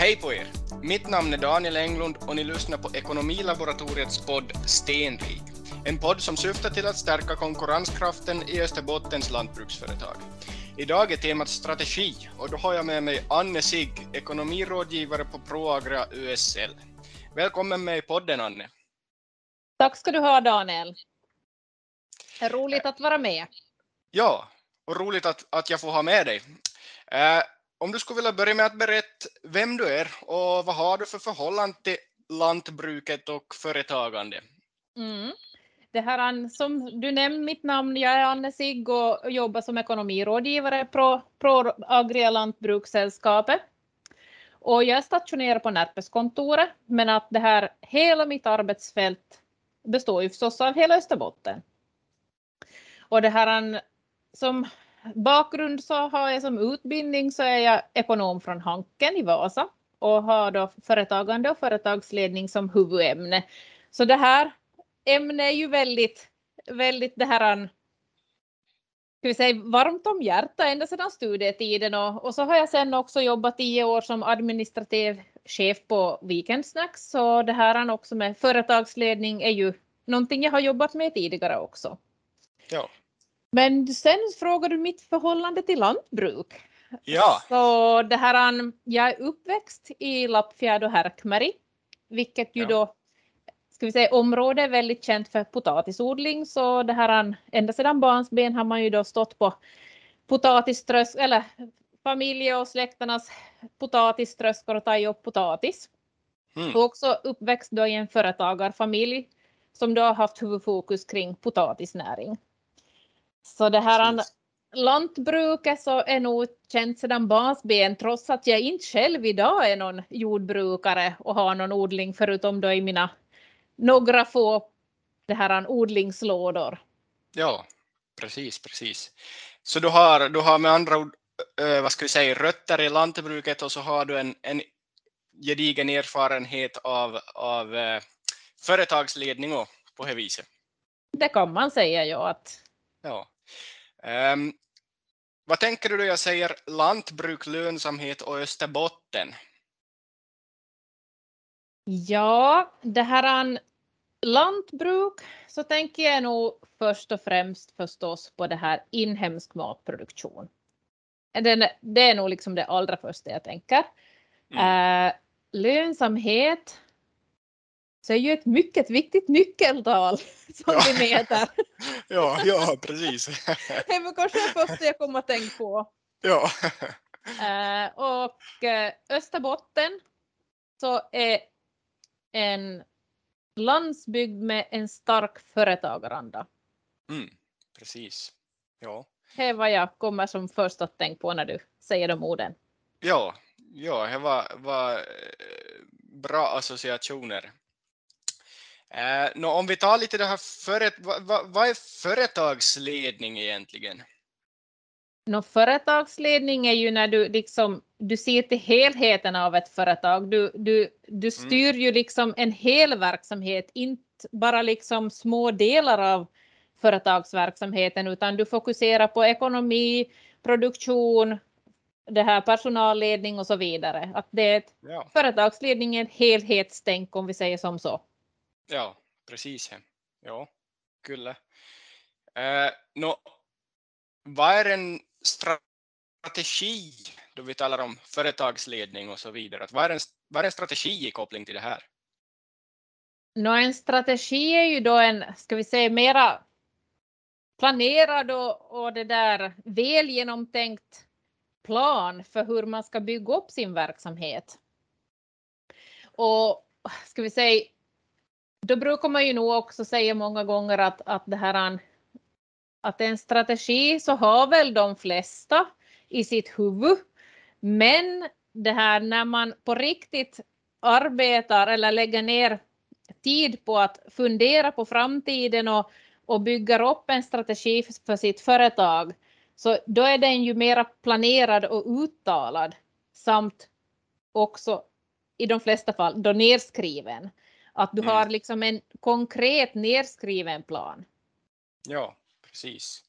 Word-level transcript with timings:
Hej 0.00 0.16
på 0.16 0.32
er! 0.32 0.46
Mitt 0.82 1.08
namn 1.08 1.32
är 1.32 1.38
Daniel 1.38 1.76
Englund 1.76 2.16
och 2.16 2.36
ni 2.36 2.44
lyssnar 2.44 2.78
på 2.78 2.96
Ekonomilaboratoriets 2.96 4.26
podd 4.26 4.52
Stenrik. 4.66 5.42
En 5.84 5.98
podd 5.98 6.20
som 6.20 6.36
syftar 6.36 6.70
till 6.70 6.86
att 6.86 6.96
stärka 6.96 7.36
konkurrenskraften 7.36 8.48
i 8.48 8.60
Österbottens 8.60 9.30
lantbruksföretag. 9.30 10.16
Idag 10.78 11.12
är 11.12 11.16
temat 11.16 11.48
strategi 11.48 12.14
och 12.38 12.50
då 12.50 12.56
har 12.56 12.74
jag 12.74 12.86
med 12.86 13.02
mig 13.02 13.24
Anne 13.30 13.62
Sigg, 13.62 14.08
ekonomirådgivare 14.12 15.24
på 15.24 15.38
Proagra 15.38 16.06
USL. 16.10 16.76
Välkommen 17.34 17.84
med 17.84 17.98
i 17.98 18.02
podden 18.02 18.40
Anne. 18.40 18.68
Tack 19.78 19.96
ska 19.96 20.12
du 20.12 20.18
ha 20.18 20.40
Daniel. 20.40 20.94
Roligt 22.40 22.86
att 22.86 23.00
vara 23.00 23.18
med. 23.18 23.46
Ja, 24.10 24.48
och 24.84 25.00
roligt 25.00 25.26
att, 25.26 25.46
att 25.50 25.70
jag 25.70 25.80
får 25.80 25.90
ha 25.90 26.02
med 26.02 26.26
dig. 26.26 26.42
Om 27.84 27.92
du 27.92 27.98
skulle 27.98 28.16
vilja 28.16 28.32
börja 28.32 28.54
med 28.54 28.66
att 28.66 28.78
berätta 28.78 29.28
vem 29.42 29.76
du 29.76 29.88
är 29.88 30.08
och 30.20 30.64
vad 30.66 30.74
har 30.76 30.98
du 30.98 31.06
för 31.06 31.18
förhållande 31.18 31.76
till 31.82 31.96
lantbruket 32.28 33.28
och 33.28 33.54
företagande? 33.62 34.40
Mm. 34.96 35.32
Det 35.90 36.00
här, 36.00 36.48
som 36.48 37.00
du 37.00 37.12
nämnde 37.12 37.38
mitt 37.38 37.62
namn, 37.62 37.96
jag 37.96 38.12
är 38.12 38.24
Anne 38.24 38.52
Sigg 38.52 38.88
och 38.88 39.30
jobbar 39.30 39.60
som 39.60 39.78
ekonomirådgivare 39.78 40.84
på, 40.84 41.22
på 41.38 41.74
Agria 41.88 42.30
Lantbrukssällskapet. 42.30 43.60
Och 44.52 44.84
jag 44.84 44.98
är 44.98 45.02
stationerad 45.02 45.62
på 45.62 45.70
Närpeskontoret, 45.70 46.68
men 46.86 47.08
att 47.08 47.26
det 47.30 47.38
här 47.38 47.72
hela 47.80 48.26
mitt 48.26 48.46
arbetsfält 48.46 49.42
består 49.88 50.22
ju 50.22 50.28
förstås 50.28 50.60
av 50.60 50.74
hela 50.74 50.96
Österbotten. 50.96 51.62
Och 53.00 53.22
det 53.22 53.28
här 53.28 53.80
som 54.32 54.66
bakgrund 55.14 55.84
så 55.84 55.94
har 55.94 56.30
jag 56.30 56.42
som 56.42 56.72
utbildning 56.72 57.32
så 57.32 57.42
är 57.42 57.58
jag 57.58 57.82
ekonom 57.94 58.40
från 58.40 58.60
Hanken 58.60 59.16
i 59.16 59.22
Vasa 59.22 59.68
och 59.98 60.22
har 60.22 60.50
då 60.50 60.72
företagande 60.82 61.50
och 61.50 61.58
företagsledning 61.58 62.48
som 62.48 62.70
huvudämne. 62.70 63.44
Så 63.90 64.04
det 64.04 64.16
här 64.16 64.50
ämnet 65.04 65.44
är 65.44 65.50
ju 65.50 65.66
väldigt, 65.66 66.28
väldigt 66.66 67.12
det 67.16 67.24
här 67.24 67.68
ska 69.18 69.28
vi 69.28 69.34
säga, 69.34 69.62
varmt 69.64 70.06
om 70.06 70.22
hjärta 70.22 70.66
ända 70.66 70.86
sedan 70.86 71.10
studietiden 71.10 71.94
och, 71.94 72.24
och 72.24 72.34
så 72.34 72.42
har 72.42 72.56
jag 72.56 72.68
sen 72.68 72.94
också 72.94 73.20
jobbat 73.20 73.56
tio 73.56 73.84
år 73.84 74.00
som 74.00 74.22
administrativ 74.22 75.20
chef 75.44 75.86
på 75.86 76.18
Weekend 76.22 76.66
Snacks 76.66 77.10
så 77.10 77.42
det 77.42 77.52
här 77.52 77.90
också 77.90 78.14
med 78.14 78.38
företagsledning 78.38 79.42
är 79.42 79.50
ju 79.50 79.72
någonting 80.04 80.42
jag 80.42 80.50
har 80.50 80.60
jobbat 80.60 80.94
med 80.94 81.14
tidigare 81.14 81.58
också. 81.58 81.98
Ja. 82.70 82.88
Men 83.52 83.86
sen 83.86 84.18
frågar 84.38 84.68
du 84.68 84.78
mitt 84.78 85.00
förhållande 85.00 85.62
till 85.62 85.78
lantbruk. 85.78 86.54
Ja. 87.04 87.42
Så 87.48 88.02
det 88.02 88.16
här, 88.16 88.72
jag 88.84 89.08
är 89.08 89.20
uppväxt 89.20 89.90
i 89.98 90.28
Lappfjärd 90.28 90.84
och 90.84 90.90
Härkmäri, 90.90 91.52
vilket 92.08 92.56
ju 92.56 92.62
ja. 92.62 92.68
då 92.68 92.94
ska 93.70 93.86
vi 93.86 93.92
säga, 93.92 94.14
område 94.14 94.62
är 94.62 94.68
väldigt 94.68 95.04
känt 95.04 95.28
för 95.28 95.44
potatisodling 95.44 96.46
så 96.46 96.82
det 96.82 96.92
här 96.92 97.36
ända 97.52 97.72
sedan 97.72 98.00
barnsben 98.00 98.54
har 98.54 98.64
man 98.64 98.84
ju 98.84 98.90
då 98.90 99.04
stått 99.04 99.38
på 99.38 99.54
potatiströsk 100.26 101.16
eller 101.18 101.44
familje 102.02 102.56
och 102.56 102.68
släkternas 102.68 103.30
potatiströskor 103.78 104.74
och 104.74 104.84
tagit 104.84 105.08
upp 105.08 105.22
potatis. 105.22 105.88
Mm. 106.56 106.76
Och 106.76 106.82
också 106.82 107.18
uppväxt 107.24 107.70
då 107.70 107.86
i 107.86 107.94
en 107.94 108.08
företagarfamilj 108.08 109.28
som 109.72 109.94
då 109.94 110.02
har 110.02 110.14
haft 110.14 110.42
huvudfokus 110.42 111.04
kring 111.04 111.34
potatisnäring. 111.34 112.36
Så 113.42 113.68
det 113.68 113.80
här 113.80 114.12
Precis. 114.12 114.32
lantbruket 114.74 115.80
så 115.80 116.04
är 116.04 116.20
nog 116.20 116.46
känt 116.72 116.98
sedan 116.98 117.28
barnsben 117.28 117.96
trots 117.96 118.30
att 118.30 118.46
jag 118.46 118.60
inte 118.60 118.84
själv 118.84 119.26
idag 119.26 119.70
är 119.70 119.76
någon 119.76 120.02
jordbrukare 120.10 121.14
och 121.18 121.34
har 121.34 121.54
någon 121.54 121.72
odling 121.72 122.14
förutom 122.14 122.60
då 122.60 122.72
i 122.72 122.80
mina 122.80 123.10
några 123.76 124.24
få 124.24 124.68
det 125.26 125.34
här 125.34 125.70
odlingslådor. 125.70 126.82
Ja, 127.34 127.66
precis, 128.20 128.58
precis. 128.58 129.12
Så 129.62 129.80
du 129.80 129.88
har, 129.88 130.28
du 130.28 130.40
har 130.40 130.58
med 130.58 130.70
andra 130.70 130.98
ord, 130.98 131.14
vad 131.82 131.92
ska 131.92 132.04
vi 132.04 132.08
säga, 132.08 132.34
rötter 132.34 132.80
i 132.80 132.88
lantbruket 132.88 133.62
och 133.62 133.72
så 133.72 133.80
har 133.80 134.04
du 134.04 134.18
en, 134.18 134.34
en 134.42 134.62
gedigen 135.42 135.88
erfarenhet 135.88 136.76
av, 136.76 137.18
av 137.34 137.76
företagsledning 138.60 139.52
och 139.52 139.68
på 139.96 140.04
det 140.04 140.14
viset. 140.14 140.46
Det 141.12 141.28
kan 141.28 141.52
man 141.52 141.70
säga 141.70 142.04
ja. 142.04 142.28
Att... 142.28 142.60
ja. 143.02 143.28
Um, 144.32 144.52
vad 145.44 145.60
tänker 145.60 145.88
du 145.88 145.96
då 145.96 146.04
jag 146.04 146.18
säger 146.18 146.52
lantbruk, 146.66 147.46
lönsamhet 147.46 148.22
och 148.22 148.38
Österbotten? 148.38 149.34
Ja, 151.84 152.72
det 152.82 153.02
här 153.02 153.58
lantbruk 154.22 155.20
så 155.48 155.62
tänker 155.62 156.02
jag 156.02 156.22
nog 156.22 156.52
först 156.78 157.12
och 157.12 157.20
främst 157.20 157.76
förstås 157.76 158.32
på 158.36 158.46
det 158.46 158.56
här 158.56 158.84
inhemsk 158.90 159.54
matproduktion. 159.54 160.48
Det 161.80 162.00
är 162.00 162.14
nog 162.14 162.30
liksom 162.30 162.54
det 162.54 162.64
allra 162.64 162.96
första 162.96 163.30
jag 163.30 163.44
tänker. 163.44 163.84
Mm. 164.54 165.06
Uh, 165.06 165.12
lönsamhet 165.52 166.80
så 168.00 168.12
är 168.12 168.16
ju 168.16 168.32
ett 168.32 168.46
mycket 168.46 168.90
viktigt 168.90 169.28
nyckeltal 169.28 170.18
som 170.54 170.74
ja. 170.74 170.82
vi 170.86 170.92
mäter. 170.98 171.48
ja, 172.08 172.42
ja, 172.44 172.76
precis. 172.80 173.26
det 173.86 173.98
var 173.98 174.14
kanske 174.14 174.38
det 174.38 174.66
första 174.66 174.84
jag 174.84 174.98
kom 174.98 175.16
att 175.16 175.26
tänka 175.26 175.56
på. 175.58 175.92
Ja. 176.20 176.50
Uh, 177.40 177.98
och 178.00 178.62
uh, 178.62 179.16
Österbotten 179.16 180.00
så 180.80 181.00
är 181.12 181.40
en 182.32 182.82
landsbygd 183.56 184.42
med 184.42 184.68
en 184.70 184.88
stark 184.88 185.38
företagaranda. 185.54 186.46
Mm, 187.10 187.30
precis. 187.78 188.32
Ja. 188.78 189.06
Det 189.36 189.44
är 189.44 189.54
vad 189.54 189.72
jag 189.72 189.98
kommer 189.98 190.26
som 190.26 190.48
först 190.48 190.82
att 190.82 190.98
tänka 190.98 191.20
på 191.20 191.34
när 191.34 191.44
du 191.44 191.58
säger 191.80 192.08
de 192.08 192.24
orden. 192.24 192.54
Ja, 193.00 193.34
ja 193.56 194.06
det 194.06 194.18
var, 194.18 194.52
var 194.56 194.94
eh, 194.94 195.00
bra 196.02 196.46
associationer. 196.46 197.52
Eh, 198.94 199.30
no, 199.34 199.46
om 199.46 199.66
vi 199.66 199.76
tar 199.76 199.98
lite 199.98 200.18
det 200.18 200.24
här, 200.24 200.36
föret, 200.36 200.94
vad, 200.98 201.22
vad, 201.22 201.48
vad 201.48 201.68
är 201.68 201.74
företagsledning 201.74 203.38
egentligen? 203.38 204.02
No, 205.26 205.42
företagsledning 205.42 206.66
är 206.66 206.72
ju 206.72 206.90
när 206.90 207.08
du 207.08 207.28
liksom 207.28 207.82
du 208.00 208.16
ser 208.16 208.42
till 208.42 208.58
helheten 208.58 209.36
av 209.36 209.56
ett 209.56 209.68
företag. 209.68 210.30
Du, 210.30 210.50
du, 210.54 210.88
du 211.06 211.26
mm. 211.26 211.30
styr 211.30 211.70
mm. 211.70 211.80
ju 211.80 211.92
liksom 211.92 212.34
en 212.36 212.52
hel 212.52 212.98
verksamhet, 212.98 213.70
inte 213.74 214.02
bara 214.32 214.62
liksom 214.62 215.10
små 215.10 215.50
delar 215.50 215.98
av 215.98 216.26
företagsverksamheten, 216.80 218.06
utan 218.06 218.36
du 218.36 218.44
fokuserar 218.44 219.06
på 219.06 219.24
ekonomi, 219.24 220.06
produktion, 220.42 221.38
det 222.10 222.22
här 222.22 222.40
personalledning 222.40 223.38
och 223.38 223.46
så 223.46 223.56
vidare. 223.56 224.10
Att 224.14 224.28
det 224.30 224.42
är 224.42 224.56
ett, 224.56 224.74
ja. 224.80 225.08
företagsledning 225.12 225.96
är 225.96 226.02
ett 226.04 226.12
helhetstänk 226.12 227.16
om 227.16 227.26
vi 227.26 227.34
säger 227.34 227.56
som 227.56 227.78
så. 227.78 228.00
Ja, 228.72 228.96
precis. 229.26 229.70
Ja, 230.20 230.48
kyllä. 231.02 231.36
Eh, 232.34 232.70
no, 232.94 233.16
vad 234.22 234.54
är 234.54 234.64
en 234.64 235.00
strategi 235.22 236.92
då 237.34 237.42
vi 237.42 237.54
talar 237.54 237.78
om 237.78 237.96
företagsledning 237.96 239.10
och 239.10 239.18
så 239.18 239.30
vidare? 239.30 239.64
Att 239.64 239.72
vad, 239.72 239.84
är 239.84 239.90
en, 239.90 239.98
vad 240.28 240.40
är 240.40 240.46
en 240.46 240.52
strategi 240.52 241.08
i 241.08 241.10
koppling 241.10 241.44
till 241.44 241.54
det 241.54 241.60
här? 241.60 241.82
No, 243.34 243.48
en 243.48 243.74
strategi 243.74 244.52
är 244.52 244.64
ju 244.64 244.80
då 244.80 244.98
en, 244.98 245.24
ska 245.36 245.56
vi 245.56 245.64
säga, 245.64 245.90
mera 245.90 246.44
planerad 247.58 248.30
och, 248.30 248.82
och 248.82 248.92
det 248.92 249.04
där 249.04 249.54
väl 249.64 250.10
genomtänkt 250.10 251.06
plan 251.62 252.24
för 252.24 252.44
hur 252.44 252.62
man 252.62 252.84
ska 252.84 253.00
bygga 253.00 253.34
upp 253.34 253.50
sin 253.50 253.74
verksamhet. 253.74 254.58
Och 256.04 256.66
ska 257.06 257.22
vi 257.22 257.30
säga, 257.30 257.64
då 258.70 258.76
brukar 258.76 259.08
man 259.08 259.26
ju 259.26 259.32
nog 259.32 259.50
också 259.50 259.84
säga 259.84 260.14
många 260.14 260.44
gånger 260.44 260.78
att, 260.78 261.00
att 261.06 261.22
det 261.26 261.36
här 261.36 261.78
att 262.80 263.00
en 263.00 263.18
strategi 263.18 264.00
så 264.00 264.12
har 264.12 264.46
väl 264.46 264.74
de 264.74 264.96
flesta 264.96 265.66
i 266.08 266.24
sitt 266.24 266.58
huvud. 266.58 266.98
Men 267.60 268.28
det 268.52 268.72
här 268.72 269.00
när 269.00 269.24
man 269.24 269.54
på 269.64 269.74
riktigt 269.74 270.40
arbetar 270.80 271.66
eller 271.66 271.92
lägger 271.92 272.22
ner 272.22 272.62
tid 273.24 273.64
på 273.64 273.78
att 273.78 273.98
fundera 274.08 274.72
på 274.72 274.86
framtiden 274.86 275.68
och, 275.68 275.90
och 276.26 276.40
bygger 276.40 276.82
upp 276.90 277.10
en 277.10 277.22
strategi 277.22 277.82
för 278.06 278.16
sitt 278.16 278.40
företag, 278.40 279.14
så 279.56 279.78
då 279.86 280.02
är 280.02 280.18
den 280.18 280.44
ju 280.44 280.54
mera 280.54 280.84
planerad 280.84 281.64
och 281.64 281.86
uttalad 281.86 282.74
samt 283.12 283.68
också 284.32 284.82
i 285.38 285.46
de 285.46 285.60
flesta 285.60 285.92
fall 285.92 286.22
då 286.22 286.32
nedskriven. 286.32 287.30
Att 287.72 287.90
du 287.92 288.02
mm. 288.02 288.14
har 288.14 288.28
liksom 288.28 288.62
en 288.62 288.80
konkret 289.00 289.74
nedskriven 289.74 290.62
plan. 290.62 291.04
Ja, 291.88 292.16
precis. 292.42 293.04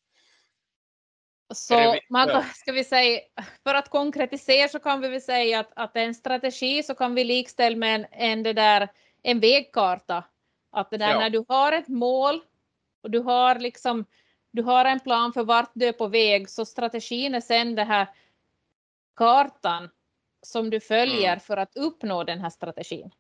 Så 1.54 1.96
man 2.10 2.44
ska 2.54 2.72
vi 2.72 2.84
säga, 2.84 3.20
för 3.64 3.76
att 3.76 3.90
konkretisera 3.90 4.68
så 4.68 4.80
kan 4.80 5.02
vi 5.02 5.08
väl 5.08 5.22
säga 5.22 5.60
att, 5.60 5.72
att 5.76 5.96
en 5.96 6.16
strategi 6.16 6.84
så 6.84 6.96
kan 6.96 7.16
vi 7.16 7.24
likställa 7.24 7.78
med 7.78 7.96
en, 7.96 8.06
en, 8.12 8.44
det 8.44 8.54
där, 8.54 8.90
en 9.22 9.40
vägkarta. 9.40 10.24
Att 10.72 10.90
det 10.90 10.98
där 10.98 11.10
ja. 11.10 11.20
när 11.20 11.30
du 11.30 11.46
har 11.48 11.72
ett 11.72 11.88
mål 11.88 12.42
och 13.04 13.12
du 13.12 13.20
har 13.20 13.60
liksom 13.60 14.06
du 14.52 14.64
har 14.64 14.86
en 14.86 15.00
plan 15.00 15.34
för 15.34 15.44
vart 15.44 15.72
du 15.74 15.86
är 15.86 15.92
på 15.92 16.08
väg 16.08 16.50
så 16.50 16.66
strategin 16.66 17.36
är 17.36 17.42
sen 17.42 17.76
den 17.76 17.88
här 17.88 18.08
kartan 19.16 19.90
som 20.42 20.70
du 20.70 20.80
följer 20.80 21.34
mm. 21.34 21.40
för 21.40 21.58
att 21.58 21.78
uppnå 21.78 22.24
den 22.24 22.40
här 22.40 22.50
strategin. 22.50 23.12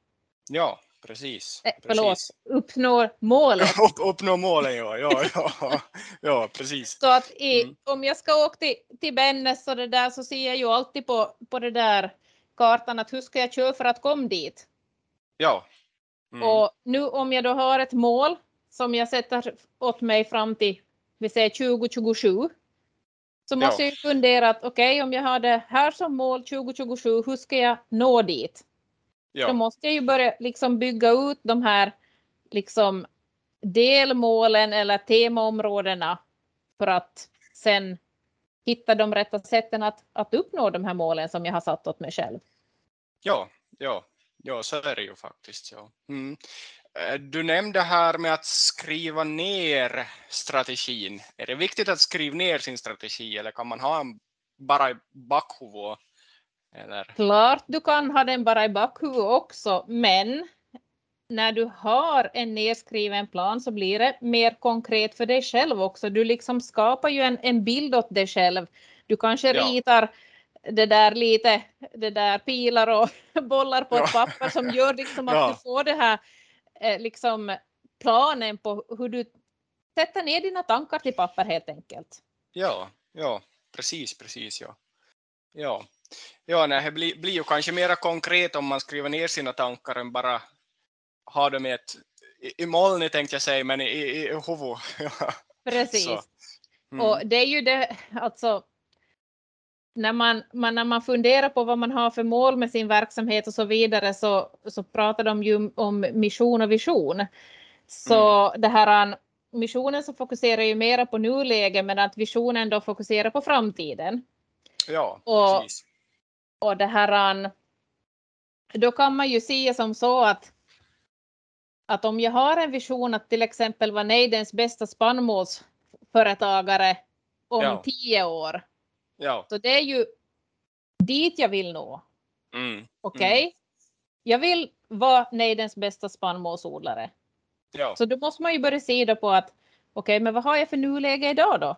Ja, 0.49 0.79
precis. 1.07 1.61
Eh, 1.63 1.71
förlåt, 1.81 2.07
precis. 2.07 2.31
uppnå 2.49 3.09
målet. 3.19 3.69
Upp, 3.79 4.09
uppnå 4.09 4.37
målen, 4.37 4.75
ja. 4.75 4.97
ja, 4.97 5.23
ja, 5.33 5.81
ja 6.21 6.49
precis. 6.53 6.99
Så 6.99 7.11
att 7.11 7.31
i, 7.31 7.61
mm. 7.61 7.75
om 7.83 8.03
jag 8.03 8.17
ska 8.17 8.45
åka 8.45 8.55
till, 8.55 8.75
till 9.01 9.15
Bennes 9.15 9.67
och 9.67 9.75
det 9.75 9.87
där 9.87 10.09
så 10.09 10.23
ser 10.23 10.47
jag 10.47 10.57
ju 10.57 10.65
alltid 10.65 11.07
på, 11.07 11.35
på 11.49 11.59
det 11.59 11.71
där 11.71 12.13
kartan 12.57 12.99
att 12.99 13.13
hur 13.13 13.21
ska 13.21 13.39
jag 13.39 13.53
köra 13.53 13.73
för 13.73 13.85
att 13.85 14.01
komma 14.01 14.27
dit? 14.27 14.67
Ja. 15.37 15.65
Mm. 16.33 16.47
Och 16.47 16.71
nu 16.83 17.07
om 17.07 17.33
jag 17.33 17.43
då 17.43 17.53
har 17.53 17.79
ett 17.79 17.93
mål 17.93 18.35
som 18.69 18.95
jag 18.95 19.09
sätter 19.09 19.55
åt 19.79 20.01
mig 20.01 20.25
fram 20.25 20.55
till 20.55 20.81
vi 21.17 21.29
säger 21.29 21.49
2027 21.49 22.49
så 23.49 23.55
måste 23.55 23.83
ja. 23.83 23.89
jag 23.89 23.97
fundera 23.97 24.49
att 24.49 24.63
okej 24.63 24.91
okay, 24.91 25.01
om 25.01 25.13
jag 25.13 25.23
har 25.23 25.39
det 25.39 25.63
här 25.67 25.91
som 25.91 26.15
mål 26.15 26.43
2027 26.43 27.23
hur 27.25 27.37
ska 27.37 27.57
jag 27.57 27.77
nå 27.89 28.21
dit? 28.21 28.63
Ja. 29.31 29.47
Då 29.47 29.53
måste 29.53 29.87
jag 29.87 29.93
ju 29.93 30.01
börja 30.01 30.33
liksom 30.39 30.79
bygga 30.79 31.11
ut 31.11 31.39
de 31.43 31.61
här 31.61 31.95
liksom 32.51 33.05
delmålen 33.61 34.73
eller 34.73 34.97
temaområdena 34.97 36.17
för 36.77 36.87
att 36.87 37.29
sen 37.53 37.97
hitta 38.65 38.95
de 38.95 39.15
rätta 39.15 39.39
sätten 39.39 39.83
att, 39.83 40.03
att 40.13 40.33
uppnå 40.33 40.69
de 40.69 40.85
här 40.85 40.93
målen 40.93 41.29
som 41.29 41.45
jag 41.45 41.53
har 41.53 41.61
satt 41.61 41.87
åt 41.87 41.99
mig 41.99 42.11
själv. 42.11 42.39
Ja, 43.23 43.49
ja, 43.77 44.05
ja 44.37 44.63
så 44.63 44.81
är 44.81 44.95
det 44.95 45.01
ju 45.01 45.15
faktiskt. 45.15 45.71
Ja. 45.71 45.91
Mm. 46.09 46.37
Eh, 46.99 47.19
du 47.19 47.43
nämnde 47.43 47.81
här 47.81 48.17
med 48.17 48.33
att 48.33 48.45
skriva 48.45 49.23
ner 49.23 50.07
strategin. 50.29 51.21
Är 51.37 51.45
det 51.45 51.55
viktigt 51.55 51.89
att 51.89 51.99
skriva 51.99 52.35
ner 52.35 52.57
sin 52.57 52.77
strategi 52.77 53.37
eller 53.37 53.51
kan 53.51 53.67
man 53.67 53.79
ha 53.79 53.97
den 53.97 54.19
bara 54.57 54.91
i 54.91 54.95
bakhuvudet? 55.11 55.99
Eller? 56.75 57.03
Klart 57.03 57.63
du 57.67 57.81
kan 57.81 58.11
ha 58.11 58.23
den 58.23 58.43
bara 58.43 58.65
i 58.65 58.69
bakhuvudet 58.69 59.23
också, 59.23 59.85
men 59.87 60.47
när 61.29 61.51
du 61.51 61.71
har 61.75 62.31
en 62.33 62.55
nedskriven 62.55 63.27
plan 63.27 63.61
så 63.61 63.71
blir 63.71 63.99
det 63.99 64.17
mer 64.21 64.59
konkret 64.59 65.15
för 65.15 65.25
dig 65.25 65.41
själv 65.41 65.81
också. 65.81 66.09
Du 66.09 66.23
liksom 66.23 66.61
skapar 66.61 67.09
ju 67.09 67.21
en, 67.21 67.37
en 67.41 67.63
bild 67.63 67.95
åt 67.95 68.09
dig 68.09 68.27
själv. 68.27 68.67
Du 69.07 69.17
kanske 69.17 69.53
ja. 69.53 69.65
ritar 69.65 70.11
det 70.63 70.85
där 70.85 71.15
lite, 71.15 71.61
det 71.93 72.09
där 72.09 72.39
pilar 72.39 72.87
och 72.87 73.09
bollar 73.43 73.83
på 73.83 73.95
ja. 73.95 74.03
ett 74.03 74.13
papper 74.13 74.49
som 74.49 74.69
gör 74.69 74.93
liksom 74.93 75.27
att 75.27 75.35
ja. 75.35 75.47
du 75.47 75.53
får 75.63 75.83
det 75.83 75.93
här 75.93 76.19
eh, 76.81 76.99
liksom 76.99 77.57
planen 77.99 78.57
på 78.57 78.85
hur 78.97 79.09
du 79.09 79.25
sätter 79.99 80.23
ner 80.23 80.41
dina 80.41 80.63
tankar 80.63 80.99
till 80.99 81.13
papper 81.13 81.45
helt 81.45 81.69
enkelt. 81.69 82.19
Ja, 82.53 82.89
ja, 83.11 83.41
precis, 83.75 84.17
precis 84.17 84.61
ja. 84.61 84.75
Ja, 85.53 85.83
ja 86.45 86.67
nej, 86.67 86.85
det 86.85 86.91
blir, 86.91 87.15
blir 87.15 87.33
ju 87.33 87.43
kanske 87.43 87.71
mera 87.71 87.95
konkret 87.95 88.55
om 88.55 88.65
man 88.65 88.79
skriver 88.79 89.09
ner 89.09 89.27
sina 89.27 89.53
tankar 89.53 89.95
än 89.95 90.11
bara 90.11 90.41
ha 91.25 91.49
dem 91.49 91.65
i 91.65 91.71
ett 91.71 91.95
i, 92.41 92.63
i 92.63 92.65
molnet 92.65 93.11
tänkte 93.11 93.35
jag 93.35 93.41
säga, 93.41 93.63
men 93.63 93.81
i, 93.81 93.85
i, 93.85 94.25
i 94.25 94.27
huvudet. 94.27 94.79
Precis. 95.63 96.19
Mm. 96.91 97.05
Och 97.05 97.19
det 97.25 97.35
är 97.35 97.45
ju 97.45 97.61
det, 97.61 97.97
alltså 98.21 98.63
när 99.95 100.13
man, 100.13 100.43
man, 100.53 100.75
när 100.75 100.83
man 100.83 101.01
funderar 101.01 101.49
på 101.49 101.63
vad 101.63 101.77
man 101.77 101.91
har 101.91 102.11
för 102.11 102.23
mål 102.23 102.57
med 102.57 102.71
sin 102.71 102.87
verksamhet 102.87 103.47
och 103.47 103.53
så 103.53 103.65
vidare 103.65 104.13
så, 104.13 104.49
så 104.65 104.83
pratar 104.83 105.23
de 105.23 105.43
ju 105.43 105.71
om 105.75 106.05
mission 106.13 106.61
och 106.61 106.71
vision. 106.71 107.25
Så 107.87 108.49
mm. 108.49 108.61
det 108.61 108.67
här 108.67 109.15
missionen 109.51 110.03
så 110.03 110.13
fokuserar 110.13 110.61
ju 110.61 110.75
mera 110.75 111.05
på 111.05 111.17
nuläget 111.17 111.85
medan 111.85 112.05
att 112.05 112.17
visionen 112.17 112.69
då 112.69 112.81
fokuserar 112.81 113.29
på 113.29 113.41
framtiden. 113.41 114.25
Ja, 114.87 115.21
och, 115.23 115.61
precis. 115.61 115.85
Och 116.61 116.77
det 116.77 116.85
här 116.85 117.51
då 118.73 118.91
kan 118.91 119.15
man 119.15 119.29
ju 119.29 119.41
se 119.41 119.73
som 119.73 119.95
så 119.95 120.23
att 120.23 120.53
att 121.85 122.05
om 122.05 122.19
jag 122.19 122.31
har 122.31 122.57
en 122.57 122.71
vision 122.71 123.13
att 123.13 123.29
till 123.29 123.41
exempel 123.41 123.91
vara 123.91 124.03
Neidens 124.03 124.53
bästa 124.53 124.87
spannmålsföretagare 124.87 126.97
om 127.47 127.63
ja. 127.63 127.81
tio 127.85 128.23
år 128.23 128.61
Ja. 129.21 129.45
Så 129.49 129.57
det 129.57 129.69
är 129.69 129.81
ju 129.81 130.05
dit 131.03 131.39
jag 131.39 131.49
vill 131.49 131.73
nå. 131.73 132.01
Mm. 132.53 132.87
Okej? 133.01 133.27
Okay? 133.27 133.41
Mm. 133.41 133.53
Jag 134.23 134.39
vill 134.39 134.69
vara 134.87 135.27
nejdens 135.31 135.75
bästa 135.75 136.09
spannmålsodlare. 136.09 137.09
Ja. 137.71 137.95
Så 137.95 138.05
då 138.05 138.17
måste 138.17 138.41
man 138.41 138.53
ju 138.53 138.59
börja 138.59 138.79
se 138.79 139.05
då 139.05 139.15
på 139.15 139.29
att 139.29 139.53
okej, 139.93 139.95
okay, 140.15 140.19
men 140.19 140.33
vad 140.33 140.43
har 140.43 140.57
jag 140.57 140.69
för 140.69 140.77
nuläge 140.77 141.29
idag 141.29 141.59
då? 141.59 141.75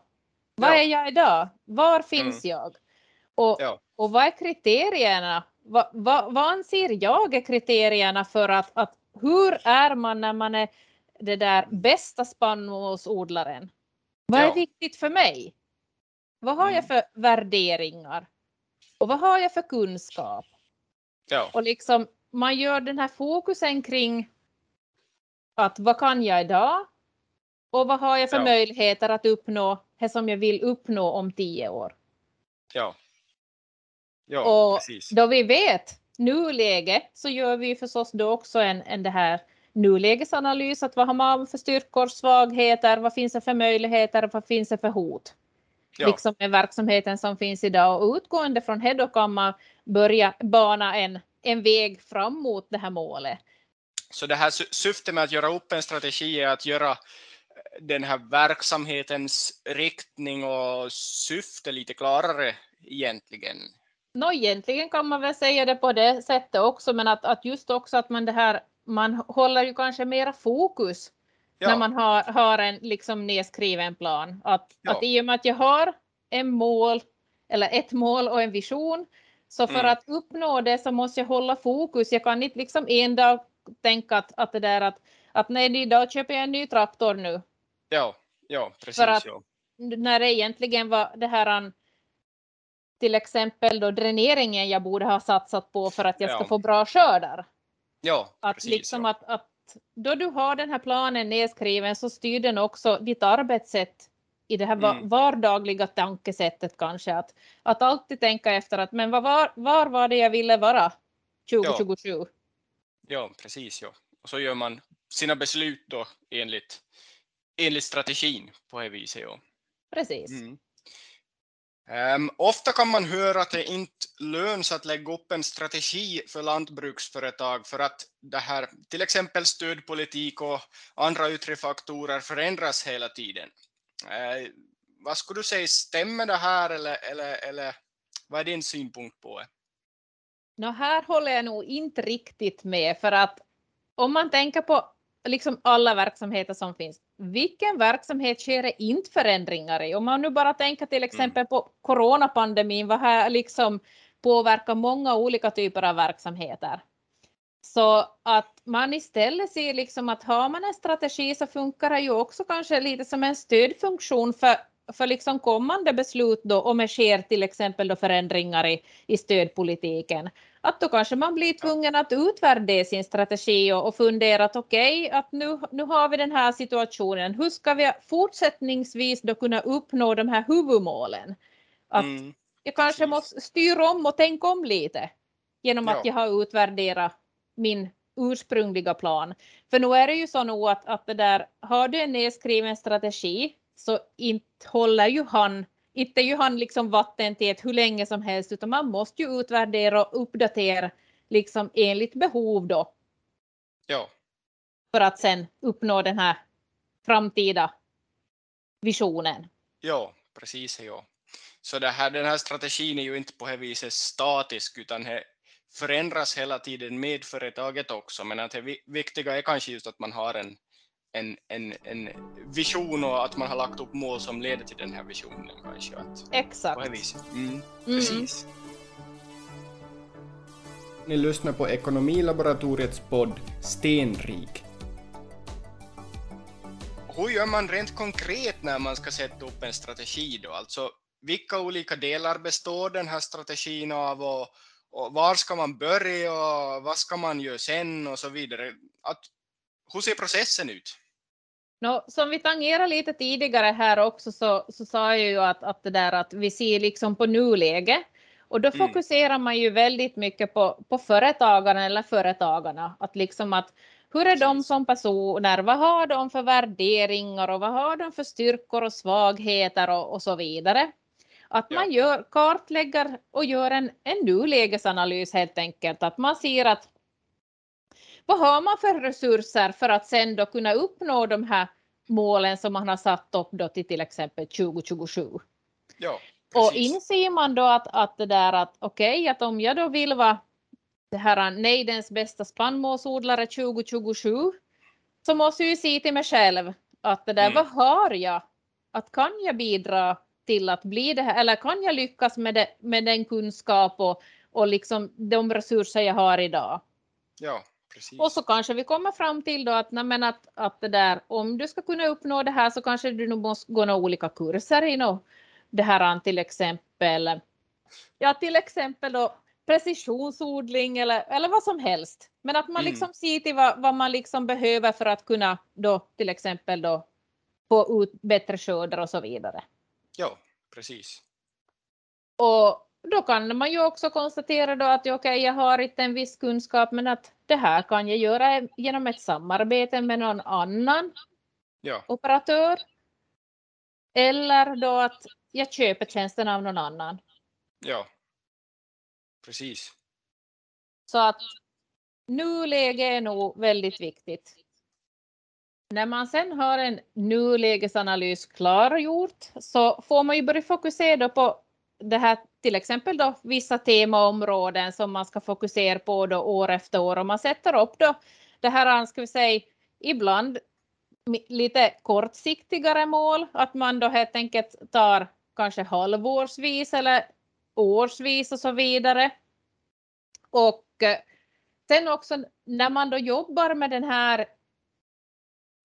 Vad 0.56 0.70
ja. 0.70 0.76
är 0.76 0.84
jag 0.84 1.08
idag? 1.08 1.50
Var 1.66 2.02
finns 2.02 2.46
mm. 2.46 2.58
jag? 2.58 2.76
Och, 3.36 3.58
ja. 3.60 3.82
och 3.96 4.12
vad 4.12 4.24
är 4.24 4.38
kriterierna? 4.38 5.44
Vad, 5.60 5.90
vad, 5.94 6.34
vad 6.34 6.52
anser 6.52 7.04
jag 7.04 7.34
är 7.34 7.46
kriterierna 7.46 8.26
för 8.26 8.50
att, 8.50 8.72
att 8.74 8.96
hur 9.22 9.68
är 9.68 9.96
man 9.96 10.22
när 10.22 10.34
man 10.34 10.56
är 10.56 10.68
det 11.20 11.36
där 11.36 11.68
bästa 11.72 12.26
spannmålsodlaren? 12.26 13.72
Vad 14.26 14.42
är 14.42 14.54
viktigt 14.54 14.96
för 14.96 15.10
mig? 15.10 15.56
Vad 16.40 16.58
har 16.58 16.66
jag 16.66 16.84
mm. 16.84 16.88
för 16.88 17.04
värderingar? 17.14 18.28
Och 18.98 19.08
vad 19.08 19.20
har 19.20 19.40
jag 19.40 19.54
för 19.54 19.62
kunskap? 19.62 20.46
Ja. 21.30 21.50
Och 21.54 21.64
liksom 21.64 22.08
man 22.32 22.56
gör 22.56 22.82
den 22.82 23.00
här 23.00 23.08
fokusen 23.08 23.82
kring 23.82 24.30
att 25.56 25.80
vad 25.80 26.00
kan 26.00 26.24
jag 26.24 26.42
idag? 26.42 26.86
Och 27.70 27.88
vad 27.88 28.00
har 28.00 28.18
jag 28.18 28.30
för 28.30 28.38
ja. 28.38 28.44
möjligheter 28.44 29.10
att 29.10 29.26
uppnå 29.26 29.86
det 30.00 30.10
som 30.10 30.30
jag 30.30 30.38
vill 30.38 30.62
uppnå 30.62 31.10
om 31.10 31.32
tio 31.32 31.70
år? 31.70 31.96
Ja. 32.74 32.96
Ja, 34.26 34.42
och 34.42 34.78
precis. 34.78 35.10
då 35.10 35.28
vi 35.28 35.44
vet 35.44 36.00
nuläget 36.18 37.04
så 37.14 37.30
gör 37.30 37.58
vi 37.58 37.76
förstås 37.76 38.12
då 38.12 38.32
också 38.32 38.60
en, 38.60 38.82
en 38.82 39.04
det 39.04 39.10
här 39.10 39.40
nulägesanalys. 39.74 40.84
Att 40.84 40.96
vad 40.96 41.08
har 41.08 41.14
man 41.14 41.48
för 41.48 41.58
styrkor, 41.58 42.08
svagheter, 42.08 42.98
vad 42.98 43.14
finns 43.14 43.34
det 43.34 43.42
för 43.42 43.54
möjligheter, 43.54 44.30
vad 44.34 44.46
finns 44.46 44.70
det 44.70 44.78
för 44.78 44.90
hot? 44.90 45.34
ja. 45.98 46.08
liksom 46.08 46.36
med 46.40 46.52
verksamheten 46.52 47.18
som 47.18 47.38
finns 47.38 47.64
idag 47.64 48.02
och 48.02 48.16
utgående 48.16 48.62
från 48.62 48.80
det 48.80 48.94
då 48.94 49.08
kan 49.08 49.34
man 49.34 49.54
börja 49.84 50.34
bana 50.40 50.98
en, 50.98 51.20
en 51.42 51.64
väg 51.64 52.02
fram 52.02 52.34
mot 52.34 52.68
det 52.70 52.78
här 52.78 52.90
målet. 52.90 53.40
Så 54.10 54.28
det 54.28 54.36
här 54.36 54.50
syftet 54.74 55.14
med 55.14 55.24
att 55.24 55.32
göra 55.32 55.56
upp 55.56 55.72
en 55.72 55.84
strategi 55.84 56.42
är 56.42 56.48
att 56.48 56.66
göra 56.66 56.98
den 57.82 58.04
här 58.04 58.30
verksamhetens 58.32 59.62
riktning 59.66 60.44
och 60.44 60.92
syfte 60.92 61.72
lite 61.72 61.94
klarare 61.94 62.56
egentligen? 62.86 63.58
Nå, 64.14 64.32
egentligen 64.32 64.90
kan 64.90 65.08
man 65.08 65.22
väl 65.22 65.36
säga 65.36 65.66
det 65.66 65.76
på 65.76 65.94
det 65.94 66.22
sättet 66.22 66.62
också, 66.62 66.94
men 66.94 67.08
att, 67.08 67.26
att 67.26 67.46
just 67.46 67.70
också 67.70 67.98
att 67.98 68.10
man 68.10 68.26
det 68.26 68.32
här, 68.32 68.60
man 68.86 69.24
håller 69.28 69.64
ju 69.64 69.74
kanske 69.74 70.06
mera 70.06 70.34
fokus 70.34 71.12
ja. 71.60 71.70
när 71.70 71.78
man 71.78 71.94
har, 71.94 72.24
har 72.24 72.58
en 72.58 72.76
liksom 72.76 73.28
nedskriven 73.28 73.96
plan. 73.96 74.42
Att, 74.44 74.72
ja. 74.82 74.92
att 74.92 75.04
i 75.04 75.22
och 75.22 75.26
med 75.26 75.36
att 75.36 75.46
jag 75.46 75.56
har 75.56 75.94
en 76.30 76.52
mål 76.52 77.02
eller 77.50 77.70
ett 77.72 77.92
mål 77.92 78.28
och 78.28 78.42
en 78.42 78.52
vision 78.52 79.06
så 79.48 79.68
för 79.68 79.80
mm. 79.80 79.92
att 79.92 80.04
uppnå 80.08 80.62
det 80.62 80.78
så 80.78 80.92
måste 80.92 81.20
jag 81.20 81.28
hålla 81.28 81.56
fokus. 81.56 82.12
Jag 82.12 82.24
kan 82.24 82.44
inte 82.44 82.60
liksom 82.60 82.86
en 82.88 83.16
dag 83.16 83.40
tänka 83.82 84.18
att, 84.18 84.32
att 84.38 84.52
det 84.52 84.60
där 84.60 84.82
att, 84.82 85.00
att 85.32 85.50
nej, 85.50 85.82
idag 85.82 86.12
köper 86.12 86.34
jag 86.34 86.44
en 86.44 86.52
ny 86.52 86.68
traktor 86.68 87.14
nu. 87.14 87.42
Ja, 87.90 88.16
ja 88.48 88.72
precis. 88.80 88.96
För 88.96 89.08
att, 89.08 89.26
ja. 89.26 89.42
När 89.78 90.20
det 90.20 90.34
egentligen 90.34 90.90
var 90.90 91.12
det 91.16 91.28
här 91.28 91.72
till 93.00 93.16
exempel 93.16 93.80
då 93.80 93.92
dräneringen 93.92 94.70
jag 94.70 94.84
borde 94.84 95.06
ha 95.06 95.20
satsat 95.20 95.72
på 95.72 95.90
för 95.90 96.06
att 96.06 96.20
jag 96.20 96.30
ska 96.30 96.40
ja. 96.40 96.48
få 96.48 96.58
bra 96.58 96.86
skördar. 96.86 97.46
Ja, 98.02 98.36
att 98.40 98.56
precis, 98.56 98.72
liksom 98.72 99.06
ja. 99.06 99.10
att, 99.10 99.24
att 99.24 99.50
då 99.96 100.16
du 100.16 100.26
har 100.26 100.56
den 100.56 100.70
här 100.70 100.80
planen 100.80 101.30
nedskriven 101.30 101.96
så 101.96 102.10
styr 102.10 102.40
den 102.40 102.58
också 102.58 102.98
ditt 102.98 103.24
arbetssätt 103.24 104.10
i 104.48 104.58
det 104.58 104.66
här 104.66 104.76
mm. 104.76 105.10
vardagliga 105.10 105.88
tankesättet 105.88 106.78
kanske. 106.78 107.16
Att, 107.16 107.36
att 107.64 107.82
alltid 107.82 108.20
tänka 108.20 108.54
efter 108.54 108.78
att 108.78 108.92
men 108.92 109.12
var, 109.12 109.52
var 109.56 109.88
var 109.88 110.08
det 110.08 110.16
jag 110.16 110.30
ville 110.30 110.58
vara 110.58 110.92
2027? 111.50 112.10
Ja, 112.10 112.26
ja 113.08 113.32
precis. 113.42 113.82
Ja. 113.82 113.94
Och 114.22 114.30
så 114.30 114.40
gör 114.40 114.56
man 114.56 114.82
sina 115.10 115.36
beslut 115.36 115.84
då 115.88 116.08
enligt, 116.30 116.82
enligt 117.58 117.84
strategin 117.84 118.52
på 118.70 118.80
det 118.80 118.90
viset. 118.90 119.22
Ja. 119.22 119.40
Precis. 119.92 120.32
Mm. 120.32 120.58
Um, 121.92 122.30
ofta 122.38 122.72
kan 122.72 122.88
man 122.88 123.04
höra 123.04 123.42
att 123.42 123.52
det 123.52 123.64
inte 123.64 123.92
löns 124.20 124.72
att 124.72 124.86
lägga 124.86 125.14
upp 125.14 125.32
en 125.32 125.44
strategi 125.44 126.22
för 126.28 126.44
lantbruksföretag 126.44 127.68
för 127.68 127.80
att 127.80 128.02
det 128.22 128.38
här, 128.38 128.70
till 128.90 129.02
exempel 129.02 129.46
stödpolitik 129.46 130.42
och 130.42 130.60
andra 130.96 131.32
yttre 131.32 131.56
faktorer 131.56 132.20
förändras 132.20 132.88
hela 132.88 133.10
tiden. 133.10 133.50
Uh, 134.04 134.50
vad 135.06 135.18
skulle 135.18 135.40
du 135.40 135.44
säga, 135.44 135.68
stämmer 135.68 136.26
det 136.26 136.36
här 136.36 136.70
eller, 136.70 136.98
eller, 137.12 137.48
eller 137.48 137.76
vad 138.28 138.40
är 138.40 138.46
din 138.46 138.64
synpunkt 138.64 139.22
på 139.22 139.40
det? 139.40 139.48
No, 140.58 140.72
här 140.72 141.04
håller 141.04 141.32
jag 141.32 141.46
nog 141.46 141.64
inte 141.64 142.02
riktigt 142.02 142.64
med 142.64 142.98
för 142.98 143.12
att 143.12 143.40
om 143.96 144.14
man 144.14 144.30
tänker 144.30 144.62
på 144.62 144.94
liksom 145.28 145.62
alla 145.64 145.96
verksamheter 145.96 146.54
som 146.54 146.76
finns, 146.76 147.02
vilken 147.24 147.78
verksamhet 147.78 148.42
sker 148.42 148.64
det 148.64 148.84
inte 148.84 149.12
förändringar 149.12 149.84
i? 149.84 149.96
Om 149.96 150.06
man 150.06 150.22
nu 150.22 150.30
bara 150.30 150.54
tänker 150.54 150.86
till 150.86 151.04
exempel 151.04 151.42
mm. 151.42 151.48
på 151.48 151.70
coronapandemin, 151.82 152.88
vad 152.88 153.00
här 153.00 153.30
liksom 153.30 153.80
påverkar 154.24 154.76
många 154.76 155.16
olika 155.16 155.52
typer 155.52 155.84
av 155.84 155.96
verksamheter. 155.96 156.82
Så 157.62 158.06
att 158.24 158.62
man 158.64 158.94
istället 158.94 159.52
ser 159.52 159.74
liksom 159.74 160.10
att 160.10 160.24
har 160.24 160.50
man 160.50 160.64
en 160.64 160.74
strategi 160.74 161.36
så 161.36 161.48
funkar 161.48 161.90
det 161.90 162.00
ju 162.00 162.12
också 162.12 162.44
kanske 162.44 162.80
lite 162.80 163.06
som 163.06 163.24
en 163.24 163.36
stödfunktion 163.36 164.34
för, 164.34 164.56
för 164.94 165.08
liksom 165.08 165.40
kommande 165.40 165.94
beslut 165.94 166.42
då 166.44 166.62
om 166.62 166.78
det 166.78 166.88
sker 166.88 167.22
till 167.22 167.44
exempel 167.44 167.88
då 167.88 167.96
förändringar 167.96 168.68
i, 168.68 168.82
i 169.08 169.18
stödpolitiken. 169.18 170.30
Att 170.62 170.80
då 170.80 170.90
kanske 170.90 171.16
man 171.16 171.36
blir 171.36 171.54
tvungen 171.54 171.96
att 171.96 172.12
utvärdera 172.12 172.86
sin 172.86 173.04
strategi 173.04 173.74
och, 173.74 173.88
och 173.88 173.96
fundera 173.96 174.46
att 174.46 174.56
okej, 174.56 175.06
okay, 175.06 175.20
att 175.20 175.32
nu, 175.32 175.60
nu 175.72 175.84
har 175.84 176.10
vi 176.10 176.18
den 176.18 176.32
här 176.32 176.52
situationen. 176.52 177.36
Hur 177.36 177.50
ska 177.50 177.74
vi 177.74 177.92
fortsättningsvis 178.10 179.22
då 179.22 179.36
kunna 179.36 179.60
uppnå 179.60 180.16
de 180.16 180.28
här 180.30 180.44
huvudmålen? 180.48 181.36
Att 181.90 182.04
mm, 182.04 182.34
jag 182.64 182.76
kanske 182.76 183.08
måste 183.08 183.42
styra 183.42 183.90
om 183.90 184.06
och 184.06 184.18
tänka 184.18 184.48
om 184.48 184.66
lite 184.66 185.10
genom 185.64 185.88
ja. 185.88 185.94
att 185.94 186.06
jag 186.06 186.14
har 186.14 186.42
utvärderat 186.42 187.20
min 187.56 187.90
ursprungliga 188.22 188.94
plan. 188.94 189.34
För 189.70 189.80
nu 189.80 189.96
är 189.96 190.08
det 190.08 190.14
ju 190.14 190.28
så 190.28 190.44
nog 190.44 190.70
att, 190.70 190.86
att 190.86 191.06
det 191.06 191.14
där, 191.14 191.48
har 191.62 191.88
du 191.88 192.02
en 192.02 192.12
nedskriven 192.12 192.78
strategi 192.78 193.56
så 193.76 194.00
inte 194.18 194.68
håller 194.68 195.08
ju 195.08 195.24
han, 195.24 195.66
inte 195.94 196.22
ju 196.22 196.36
han 196.36 196.58
liksom 196.58 196.90
vattentät 196.90 197.66
hur 197.66 197.74
länge 197.74 198.06
som 198.06 198.22
helst 198.22 198.52
utan 198.52 198.70
man 198.70 198.88
måste 198.88 199.22
ju 199.22 199.40
utvärdera 199.40 200.06
och 200.06 200.22
uppdatera 200.22 200.92
liksom 201.30 201.70
enligt 201.74 202.14
behov 202.14 202.68
då. 202.68 202.94
Ja. 203.88 204.10
För 204.92 205.02
att 205.02 205.20
sen 205.20 205.48
uppnå 205.62 206.02
den 206.02 206.20
här 206.20 206.38
framtida 207.06 207.74
visionen. 208.82 209.48
Ja, 209.80 210.14
precis. 210.40 210.80
Ja. 210.80 211.06
Så 211.62 211.80
det 211.80 211.90
här, 211.90 212.10
den 212.10 212.26
här 212.26 212.38
strategin 212.38 213.00
är 213.00 213.04
ju 213.04 213.18
inte 213.18 213.34
på 213.34 213.48
det 213.48 213.58
viset 213.58 213.94
statisk 213.94 214.78
utan 214.78 215.04
det 215.04 215.24
förändras 215.74 216.38
hela 216.38 216.60
tiden 216.60 217.00
med 217.00 217.24
företaget 217.26 217.92
också, 217.92 218.24
men 218.24 218.40
att 218.40 218.52
det 218.52 218.78
viktiga 218.86 219.38
är 219.38 219.42
kanske 219.42 219.72
just 219.72 219.88
att 219.88 220.00
man 220.00 220.12
har 220.12 220.34
en, 220.34 220.58
en, 221.14 221.38
en, 221.48 221.74
en 221.84 222.10
vision 222.56 223.04
och 223.04 223.26
att 223.26 223.38
man 223.38 223.48
har 223.48 223.56
lagt 223.56 223.80
upp 223.80 223.94
mål 223.94 224.20
som 224.20 224.42
leder 224.42 224.66
till 224.66 224.78
den 224.78 224.94
här 224.94 225.04
visionen 225.04 225.56
kanske. 225.64 225.96
Att, 225.96 226.26
Exakt. 226.32 226.82
På 226.82 226.90
viset. 226.90 227.24
Mm, 227.34 227.62
precis. 227.86 228.44
Mm. 228.44 228.56
Ni 231.06 231.18
lyssnar 231.18 231.52
på 231.52 231.70
Ekonomilaboratoriets 231.70 233.02
podd 233.10 233.40
Stenrik. 233.62 234.64
Hur 237.16 237.30
gör 237.30 237.46
man 237.46 237.68
rent 237.68 237.96
konkret 237.96 238.64
när 238.64 238.80
man 238.80 238.96
ska 238.96 239.12
sätta 239.12 239.46
upp 239.46 239.64
en 239.64 239.74
strategi 239.74 240.40
då? 240.44 240.52
Alltså 240.52 240.90
vilka 241.22 241.60
olika 241.60 241.96
delar 241.96 242.40
består 242.40 242.90
den 242.90 243.08
här 243.08 243.20
strategin 243.20 243.92
av 243.92 244.24
och 244.24 244.48
och 244.94 245.14
var 245.14 245.36
ska 245.36 245.56
man 245.56 245.78
börja 245.78 246.34
och 246.34 246.84
vad 246.84 246.98
ska 246.98 247.18
man 247.18 247.40
göra 247.40 247.58
sen 247.58 248.08
och 248.08 248.20
så 248.20 248.30
vidare. 248.30 248.74
Att, 249.02 249.20
hur 249.94 250.02
ser 250.02 250.16
processen 250.16 250.70
ut? 250.70 250.98
No, 251.82 252.04
som 252.08 252.30
vi 252.30 252.40
tangerade 252.40 252.88
lite 252.88 253.14
tidigare 253.14 253.66
här 253.66 254.00
också 254.00 254.32
så, 254.32 254.66
så 254.70 254.86
sa 254.86 255.18
jag 255.18 255.28
ju 255.28 255.40
att, 255.40 255.64
att 255.64 255.84
det 255.84 255.90
där 255.90 256.12
att 256.12 256.34
vi 256.34 256.52
ser 256.52 256.80
liksom 256.80 257.16
på 257.16 257.26
nuläge 257.26 258.04
och 258.54 258.62
då 258.62 258.72
mm. 258.74 258.88
fokuserar 258.88 259.38
man 259.38 259.58
ju 259.58 259.70
väldigt 259.70 260.16
mycket 260.16 260.54
på, 260.54 260.84
på 260.90 260.98
företagarna 260.98 261.86
eller 261.86 262.04
företagarna. 262.04 262.96
Att 263.00 263.16
liksom 263.16 263.54
att 263.54 263.74
hur 264.14 264.28
är 264.28 264.36
de 264.36 264.64
som 264.64 264.86
personer? 264.86 265.60
Vad 265.60 265.78
har 265.78 266.08
de 266.08 266.30
för 266.30 266.44
värderingar 266.44 267.48
och 267.48 267.60
vad 267.60 267.72
har 267.72 267.98
de 267.98 268.12
för 268.12 268.24
styrkor 268.24 268.82
och 268.82 268.94
svagheter 268.94 269.90
och, 269.90 270.14
och 270.14 270.24
så 270.24 270.36
vidare. 270.36 270.92
Att 271.48 271.72
man 271.72 271.92
gör, 271.92 272.26
kartlägger 272.32 273.18
och 273.32 273.46
gör 273.46 273.72
en, 273.72 273.92
en 274.04 274.18
nulägesanalys 274.26 275.34
helt 275.34 275.58
enkelt. 275.58 276.04
Att 276.04 276.18
man 276.18 276.36
ser 276.36 276.66
att 276.66 276.90
vad 278.26 278.40
har 278.40 278.62
man 278.62 278.78
för 278.78 279.00
resurser 279.00 279.72
för 279.72 279.90
att 279.90 280.08
sen 280.08 280.36
då 280.36 280.46
kunna 280.46 280.74
uppnå 280.74 281.26
de 281.26 281.44
här 281.44 281.68
målen 282.10 282.58
som 282.58 282.74
man 282.74 282.88
har 282.88 282.98
satt 282.98 283.36
upp 283.36 283.50
då 283.52 283.68
till 283.68 283.88
till 283.88 284.02
exempel 284.02 284.48
2027. 284.48 285.30
Ja, 285.98 286.20
och 286.56 286.74
inser 286.74 287.30
man 287.30 287.56
då 287.56 287.64
att, 287.64 287.88
att 287.88 288.18
det 288.18 288.26
där 288.26 288.54
att 288.54 288.76
okej, 288.80 289.22
okay, 289.22 289.28
att 289.28 289.42
om 289.42 289.62
jag 289.62 289.76
då 289.76 289.90
vill 289.90 290.14
vara 290.14 290.38
det 291.12 291.18
här 291.18 291.52
nejdens 291.52 292.12
bästa 292.12 292.46
spannmålsodlare 292.46 293.48
2027 293.48 294.52
så 295.26 295.36
måste 295.36 295.64
jag 295.64 295.70
ju 295.70 295.76
se 295.76 296.00
till 296.00 296.14
mig 296.14 296.24
själv 296.24 296.74
att 297.02 297.26
det 297.26 297.34
där, 297.34 297.52
mm. 297.52 297.54
vad 297.56 297.68
har 297.68 298.12
jag? 298.12 298.42
Att 298.92 299.12
kan 299.12 299.32
jag 299.46 299.58
bidra 299.58 300.18
till 300.46 300.70
att 300.70 300.84
bli 300.84 301.14
det 301.14 301.22
här, 301.22 301.40
eller 301.40 301.56
kan 301.56 301.84
jag 301.84 301.96
lyckas 301.96 302.38
med, 302.38 302.56
det, 302.56 302.68
med 302.80 303.06
den 303.06 303.26
kunskap 303.26 303.96
och, 304.00 304.22
och 304.52 304.68
liksom 304.68 305.14
de 305.18 305.54
resurser 305.54 306.02
jag 306.02 306.14
har 306.14 306.38
idag? 306.38 306.82
Ja, 307.40 307.64
precis. 307.94 308.20
Och 308.20 308.32
så 308.32 308.44
kanske 308.44 308.74
vi 308.74 308.84
kommer 308.84 309.12
fram 309.12 309.42
till 309.42 309.66
då 309.66 309.72
att, 309.72 309.92
nej, 309.92 310.24
att, 310.24 310.48
att 310.54 310.82
det 310.82 310.88
där, 310.88 311.22
om 311.28 311.58
du 311.58 311.68
ska 311.68 311.82
kunna 311.82 312.08
uppnå 312.08 312.44
det 312.44 312.52
här 312.52 312.70
så 312.70 312.82
kanske 312.82 313.12
du 313.12 313.28
nog 313.28 313.42
måste 313.42 313.72
gå 313.72 313.86
några 313.86 314.00
olika 314.00 314.30
kurser 314.30 314.82
i 314.82 314.98
no, 314.98 315.20
det 315.70 315.84
här 315.84 316.20
till 316.20 316.38
exempel, 316.38 317.40
ja 318.20 318.34
till 318.34 318.56
exempel 318.56 319.14
då 319.14 319.36
precisionsodling 319.66 320.98
eller, 320.98 321.26
eller 321.30 321.50
vad 321.50 321.64
som 321.64 321.80
helst. 321.80 322.30
Men 322.42 322.56
att 322.56 322.68
man 322.68 322.82
mm. 322.82 322.92
liksom 322.92 323.14
ser 323.14 323.40
till 323.40 323.56
vad, 323.56 323.82
vad 323.82 323.96
man 323.96 324.12
liksom 324.12 324.48
behöver 324.48 324.92
för 324.92 325.06
att 325.06 325.26
kunna 325.26 325.58
då 325.74 326.08
till 326.16 326.30
exempel 326.30 326.82
då 326.82 327.08
få 327.70 328.04
ut 328.04 328.12
bättre 328.22 328.58
skördar 328.58 328.98
och 328.98 329.10
så 329.10 329.22
vidare. 329.22 329.64
Ja, 330.18 330.38
precis. 330.76 331.22
Och 332.36 332.90
då 333.12 333.22
kan 333.22 333.58
man 333.58 333.72
ju 333.72 333.84
också 333.84 334.10
konstatera 334.10 334.76
då 334.76 334.86
att 334.86 335.02
okej, 335.02 335.14
okay, 335.14 335.38
jag 335.38 335.54
har 335.54 335.80
inte 335.80 336.04
en 336.04 336.14
viss 336.14 336.38
kunskap, 336.38 336.92
men 336.92 337.08
att 337.08 337.32
det 337.46 337.56
här 337.56 337.82
kan 337.82 338.08
jag 338.08 338.18
göra 338.18 338.68
genom 338.78 339.08
ett 339.08 339.22
samarbete 339.22 340.02
med 340.02 340.20
någon 340.20 340.42
annan 340.42 341.14
ja. 341.82 342.04
operatör. 342.08 342.80
Eller 344.14 344.76
då 344.76 345.00
att 345.00 345.22
jag 345.52 345.74
köper 345.74 346.06
tjänsten 346.06 346.48
av 346.48 346.64
någon 346.64 346.78
annan. 346.78 347.20
Ja, 347.86 348.08
precis. 349.46 349.94
Så 351.06 351.18
att 351.18 351.42
nuläge 352.28 353.04
är 353.04 353.22
nog 353.22 353.60
väldigt 353.60 354.02
viktigt. 354.02 354.56
När 355.90 356.06
man 356.06 356.28
sen 356.28 356.52
har 356.52 356.78
en 356.78 357.00
nulägesanalys 357.14 358.46
klargjort 358.46 359.52
så 359.56 360.02
får 360.02 360.24
man 360.24 360.36
ju 360.36 360.42
börja 360.42 360.62
fokusera 360.62 361.30
på 361.30 361.63
det 362.10 362.18
här 362.18 362.38
till 362.62 362.76
exempel 362.76 363.18
då 363.18 363.34
vissa 363.44 363.78
temaområden 363.78 364.94
som 364.94 365.12
man 365.12 365.26
ska 365.26 365.42
fokusera 365.42 366.00
på 366.00 366.26
då 366.26 366.38
år 366.38 366.70
efter 366.70 367.02
år 367.02 367.18
och 367.18 367.26
man 367.26 367.40
sätter 367.40 367.76
upp 367.76 367.98
då 367.98 368.14
det 368.60 368.70
här 368.70 369.00
eh, 369.00 369.06
ska 369.06 369.22
vi 369.22 369.28
säga 369.28 369.62
ibland 370.00 370.58
lite 371.50 371.94
kortsiktigare 372.02 373.06
mål 373.06 373.46
att 373.52 373.74
man 373.74 374.00
då 374.00 374.08
helt 374.08 374.36
enkelt 374.36 374.92
tar 374.92 375.28
kanske 375.56 375.84
halvårsvis 375.84 376.94
eller 376.94 377.26
årsvis 377.76 378.52
och 378.52 378.60
så 378.60 378.72
vidare. 378.72 379.32
Och 380.50 381.04
eh, 381.04 381.18
sen 381.88 382.08
också 382.08 382.44
när 382.66 382.90
man 382.90 383.10
då 383.10 383.18
jobbar 383.18 383.76
med 383.76 383.90
den 383.90 384.04
här 384.04 384.46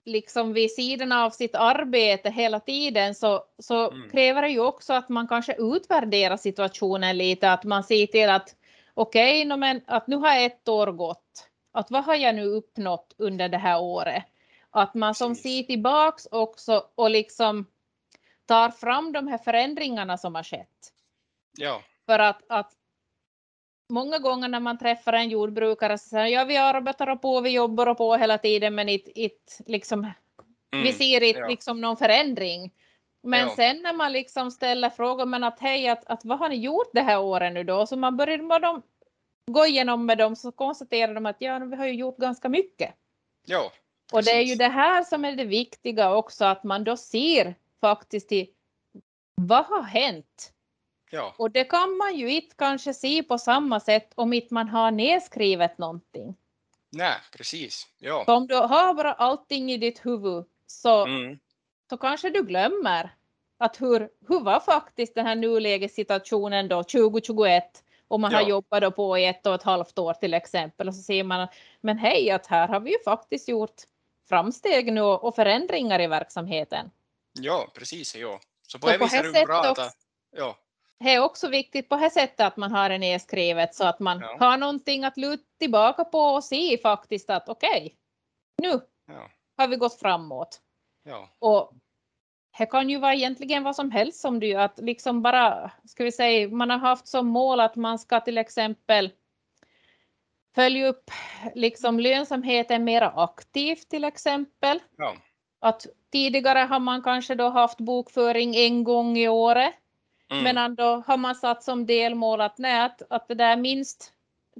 liksom 0.08 0.52
vid 0.52 0.70
sidan 0.70 1.12
av 1.12 1.30
sitt 1.30 1.54
arbete 1.54 2.30
hela 2.30 2.60
tiden 2.60 3.14
så, 3.14 3.44
så 3.58 3.90
mm. 3.90 4.10
kräver 4.10 4.42
det 4.42 4.48
ju 4.48 4.60
också 4.60 4.92
att 4.92 5.08
man 5.08 5.28
kanske 5.28 5.54
utvärderar 5.58 6.36
situationen 6.36 7.18
lite, 7.18 7.52
att 7.52 7.64
man 7.64 7.84
ser 7.84 8.06
till 8.06 8.28
att 8.28 8.56
okej, 8.94 9.46
okay, 9.46 9.56
men 9.56 9.80
att 9.86 10.06
nu 10.06 10.16
har 10.16 10.36
ett 10.36 10.68
år 10.68 10.86
gått. 10.86 11.48
Att 11.72 11.90
vad 11.90 12.04
har 12.04 12.14
jag 12.14 12.34
nu 12.34 12.44
uppnått 12.44 13.14
under 13.18 13.48
det 13.48 13.58
här 13.58 13.80
året? 13.80 14.24
Att 14.70 14.94
man 14.94 15.14
som 15.14 15.34
ser 15.34 15.62
tillbaks 15.62 16.26
också 16.30 16.84
och 16.94 17.10
liksom 17.10 17.66
tar 18.46 18.70
fram 18.70 19.12
de 19.12 19.28
här 19.28 19.38
förändringarna 19.38 20.18
som 20.18 20.34
har 20.34 20.42
skett. 20.42 20.92
Ja. 21.58 21.82
För 22.06 22.18
att, 22.18 22.42
att 22.48 22.72
många 23.88 24.18
gånger 24.18 24.48
när 24.48 24.60
man 24.60 24.78
träffar 24.78 25.12
en 25.12 25.28
jordbrukare 25.28 25.98
så 25.98 26.08
säger 26.08 26.26
ja 26.26 26.44
vi 26.44 26.56
arbetar 26.56 27.16
på, 27.16 27.40
vi 27.40 27.50
jobbar 27.50 27.94
på 27.94 28.16
hela 28.16 28.38
tiden 28.38 28.74
men 28.74 28.88
it, 28.88 29.08
it, 29.14 29.60
liksom, 29.66 29.98
mm, 30.00 30.14
vi 30.84 30.92
ser 30.92 31.22
inte 31.22 31.40
ja. 31.40 31.48
liksom 31.48 31.80
någon 31.80 31.96
förändring. 31.96 32.72
Men 33.22 33.40
ja. 33.40 33.56
sen 33.56 33.82
när 33.82 33.92
man 33.92 34.12
liksom 34.12 34.50
ställer 34.50 34.90
frågor, 34.90 35.26
men 35.26 35.44
att 35.44 35.60
hej, 35.60 35.88
att, 35.88 36.06
att 36.06 36.24
vad 36.24 36.38
har 36.38 36.48
ni 36.48 36.56
gjort 36.56 36.90
det 36.92 37.00
här 37.00 37.20
året 37.20 37.52
nu 37.52 37.64
då? 37.64 37.86
Så 37.86 37.96
man 37.96 38.16
börjar 38.16 38.38
med 38.38 38.62
dem, 38.62 38.82
gå 39.46 39.66
igenom 39.66 40.06
med 40.06 40.18
dem 40.18 40.36
så 40.36 40.52
konstaterar 40.52 41.14
de 41.14 41.26
att 41.26 41.36
ja, 41.38 41.58
vi 41.58 41.76
har 41.76 41.86
ju 41.86 41.94
gjort 41.94 42.16
ganska 42.16 42.48
mycket. 42.48 42.94
Ja, 43.46 43.72
och 44.12 44.22
det 44.22 44.30
är 44.30 44.42
ju 44.42 44.54
det 44.54 44.68
här 44.68 45.04
som 45.04 45.24
är 45.24 45.32
det 45.32 45.44
viktiga 45.44 46.14
också, 46.14 46.44
att 46.44 46.64
man 46.64 46.84
då 46.84 46.96
ser 46.96 47.54
faktiskt 47.80 48.28
till 48.28 48.46
vad 49.34 49.64
har 49.64 49.82
hänt? 49.82 50.52
Ja, 51.10 51.34
Och 51.38 51.50
det 51.50 51.64
kan 51.64 51.96
man 51.96 52.16
ju 52.16 52.30
inte 52.30 52.56
kanske 52.56 52.94
se 52.94 53.22
på 53.22 53.38
samma 53.38 53.80
sätt 53.80 54.12
om 54.14 54.32
inte 54.32 54.54
man 54.54 54.68
har 54.68 54.90
nedskrivet 54.90 55.78
någonting. 55.78 56.36
nej, 56.90 57.14
precis. 57.36 57.86
Ja. 57.98 58.24
Så 58.26 58.34
om 58.34 58.46
du 58.46 58.54
har 58.54 58.94
bara 58.94 59.12
allting 59.12 59.72
i 59.72 59.76
ditt 59.76 60.06
huvud 60.06 60.44
så, 60.66 61.06
Mm. 61.06 61.38
så 61.90 61.96
kanske 61.96 62.30
du 62.30 62.42
glömmer 62.42 63.10
att 63.58 63.80
hur, 63.80 64.08
hur 64.28 64.40
var 64.40 64.60
faktiskt 64.60 65.14
den 65.14 65.26
här 65.26 65.34
nulägessituationen 65.36 66.68
då 66.68 66.82
2021 66.82 67.84
om 68.08 68.20
man 68.20 68.34
har 68.34 68.40
Ja. 68.42 68.48
jobbat 68.48 68.82
då 68.82 68.90
på 68.90 69.18
i 69.18 69.24
ett 69.26 69.46
och 69.46 69.54
ett 69.54 69.62
halvt 69.62 69.98
år 69.98 70.12
till 70.14 70.34
exempel 70.34 70.88
och 70.88 70.94
så 70.94 71.02
ser 71.02 71.24
man 71.24 71.48
men 71.80 71.98
hej 71.98 72.30
att 72.30 72.46
här 72.46 72.68
har 72.68 72.80
vi 72.80 72.90
ju 72.90 72.98
faktiskt 73.04 73.48
gjort 73.48 73.82
framsteg 74.28 74.92
nu 74.92 75.00
och 75.02 75.34
förändringar 75.34 76.00
i 76.00 76.06
verksamheten. 76.06 76.90
ja, 77.32 77.68
precis. 77.74 78.16
Ja. 78.16 78.40
Så 78.66 78.78
på 78.78 78.86
Så 78.86 78.92
det 78.92 78.98
viset 78.98 79.24
är 79.24 79.32
det 79.32 79.44
bra 79.46 79.60
att... 79.60 79.96
Ja, 80.36 80.56
Det 81.00 81.14
är 81.14 81.20
också 81.24 81.48
viktigt 81.48 81.88
på 81.88 81.96
det 81.96 82.10
sättet 82.10 82.40
att 82.40 82.56
man 82.56 82.72
har 82.72 82.88
det 82.88 82.98
nedskrivet 82.98 83.74
så 83.74 83.84
att 83.84 84.00
man 84.00 84.20
Ja. 84.20 84.36
har 84.40 84.56
någonting 84.56 85.04
att 85.04 85.16
luta 85.16 85.44
tillbaka 85.58 86.04
på 86.04 86.18
och 86.20 86.44
se 86.44 86.78
faktiskt 86.78 87.30
att 87.30 87.48
okej, 87.48 87.94
nu 88.62 88.80
ja, 89.06 89.30
har 89.56 89.68
vi 89.68 89.76
gått 89.76 90.00
framåt. 90.00 90.60
ja, 91.02 91.28
Och 91.38 91.72
det 92.58 92.66
kan 92.66 92.90
ju 92.90 92.98
vara 92.98 93.14
egentligen 93.14 93.64
vad 93.64 93.76
som 93.76 93.90
helst 93.90 94.20
som 94.20 94.40
du 94.40 94.54
att 94.54 94.78
liksom 94.78 95.22
bara, 95.22 95.70
ska 95.84 96.04
vi 96.04 96.12
säga, 96.12 96.48
man 96.48 96.70
har 96.70 96.78
haft 96.78 97.08
som 97.08 97.26
mål 97.28 97.60
att 97.60 97.76
man 97.76 97.98
ska 97.98 98.20
till 98.20 98.38
exempel 98.38 99.10
följa 100.54 100.86
upp 100.88 101.10
liksom 101.54 102.00
lönsamheten 102.00 102.84
mera 102.84 103.10
aktivt 103.10 103.88
till 103.88 104.04
exempel. 104.04 104.80
ja, 104.96 105.14
Att 105.60 105.86
tidigare 106.12 106.58
har 106.58 106.78
man 106.80 107.02
kanske 107.02 107.34
då 107.34 107.48
haft 107.48 107.78
bokföring 107.78 108.56
en 108.56 108.84
gång 108.84 109.16
i 109.18 109.28
året. 109.28 109.74
Mm. 110.30 110.44
Men 110.44 110.58
ändå 110.58 111.02
har 111.06 111.16
man 111.16 111.34
satt 111.34 111.62
som 111.62 111.86
delmål 111.86 112.40
att, 112.40 112.58
nej, 112.58 112.80
att, 112.80 113.02
att 113.10 113.28
det 113.28 113.34
där 113.34 113.56
minst 113.56 114.12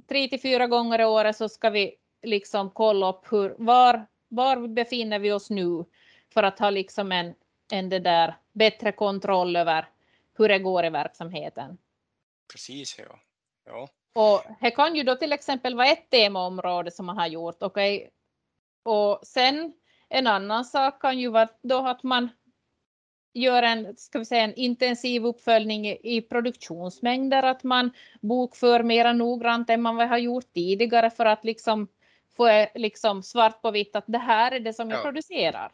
tre 0.09 0.27
till 0.27 0.41
fyra 0.41 0.67
gånger 0.67 0.99
i 1.01 1.05
året 1.05 1.37
så 1.37 1.49
ska 1.49 1.69
vi 1.69 1.95
liksom 2.23 2.71
kolla 2.71 3.09
upp 3.09 3.31
hur, 3.31 3.55
var, 3.57 4.05
var 4.27 4.67
befinner 4.67 5.19
vi 5.19 5.31
oss 5.31 5.49
nu 5.49 5.85
för 6.33 6.43
att 6.43 6.59
ha 6.59 6.69
liksom 6.69 7.11
en, 7.11 7.35
en 7.71 7.89
det 7.89 7.99
där 7.99 8.35
bättre 8.53 8.91
kontroll 8.91 9.55
över 9.55 9.89
hur 10.37 10.49
det 10.49 10.59
går 10.59 10.85
i 10.85 10.89
verksamheten. 10.89 11.77
precis. 12.53 12.99
Ja. 12.99 13.19
Ja, 13.65 13.89
Och 14.13 14.43
det 14.61 14.71
kan 14.71 14.95
ju 14.95 15.03
då 15.03 15.15
till 15.15 15.33
exempel 15.33 15.75
vara 15.75 15.87
ett 15.87 16.09
temaområde 16.09 16.91
som 16.91 17.05
man 17.05 17.17
har 17.17 17.27
gjort. 17.27 17.63
okej. 17.63 18.09
Och 18.83 19.19
sen 19.23 19.73
en 20.09 20.27
annan 20.27 20.65
sak 20.65 21.01
kan 21.01 21.19
ju 21.19 21.29
vara 21.29 21.49
då 21.61 21.87
att 21.87 22.03
man 22.03 22.29
gör 23.33 23.63
en, 23.63 23.97
ska 23.97 24.19
vi 24.19 24.25
säga, 24.25 24.43
en 24.43 24.53
intensiv 24.53 25.25
uppföljning 25.25 25.87
i 25.87 26.21
produktionsmängder, 26.21 27.43
att 27.43 27.63
man 27.63 27.91
bokför 28.21 28.83
mera 28.83 29.13
noggrant 29.13 29.69
än 29.69 29.81
man 29.81 29.97
har 29.99 30.17
gjort 30.17 30.53
tidigare 30.53 31.09
för 31.09 31.25
att 31.25 31.45
liksom 31.45 31.87
få 32.37 32.47
eh, 32.47 32.67
liksom 32.75 33.23
svart 33.23 33.61
på 33.61 33.71
vitt 33.71 33.95
att 33.95 34.03
det 34.07 34.17
här 34.17 34.51
är 34.51 34.59
det 34.59 34.73
som 34.73 34.89
jag 34.89 34.99
Ja. 34.99 35.03
producerar. 35.03 35.71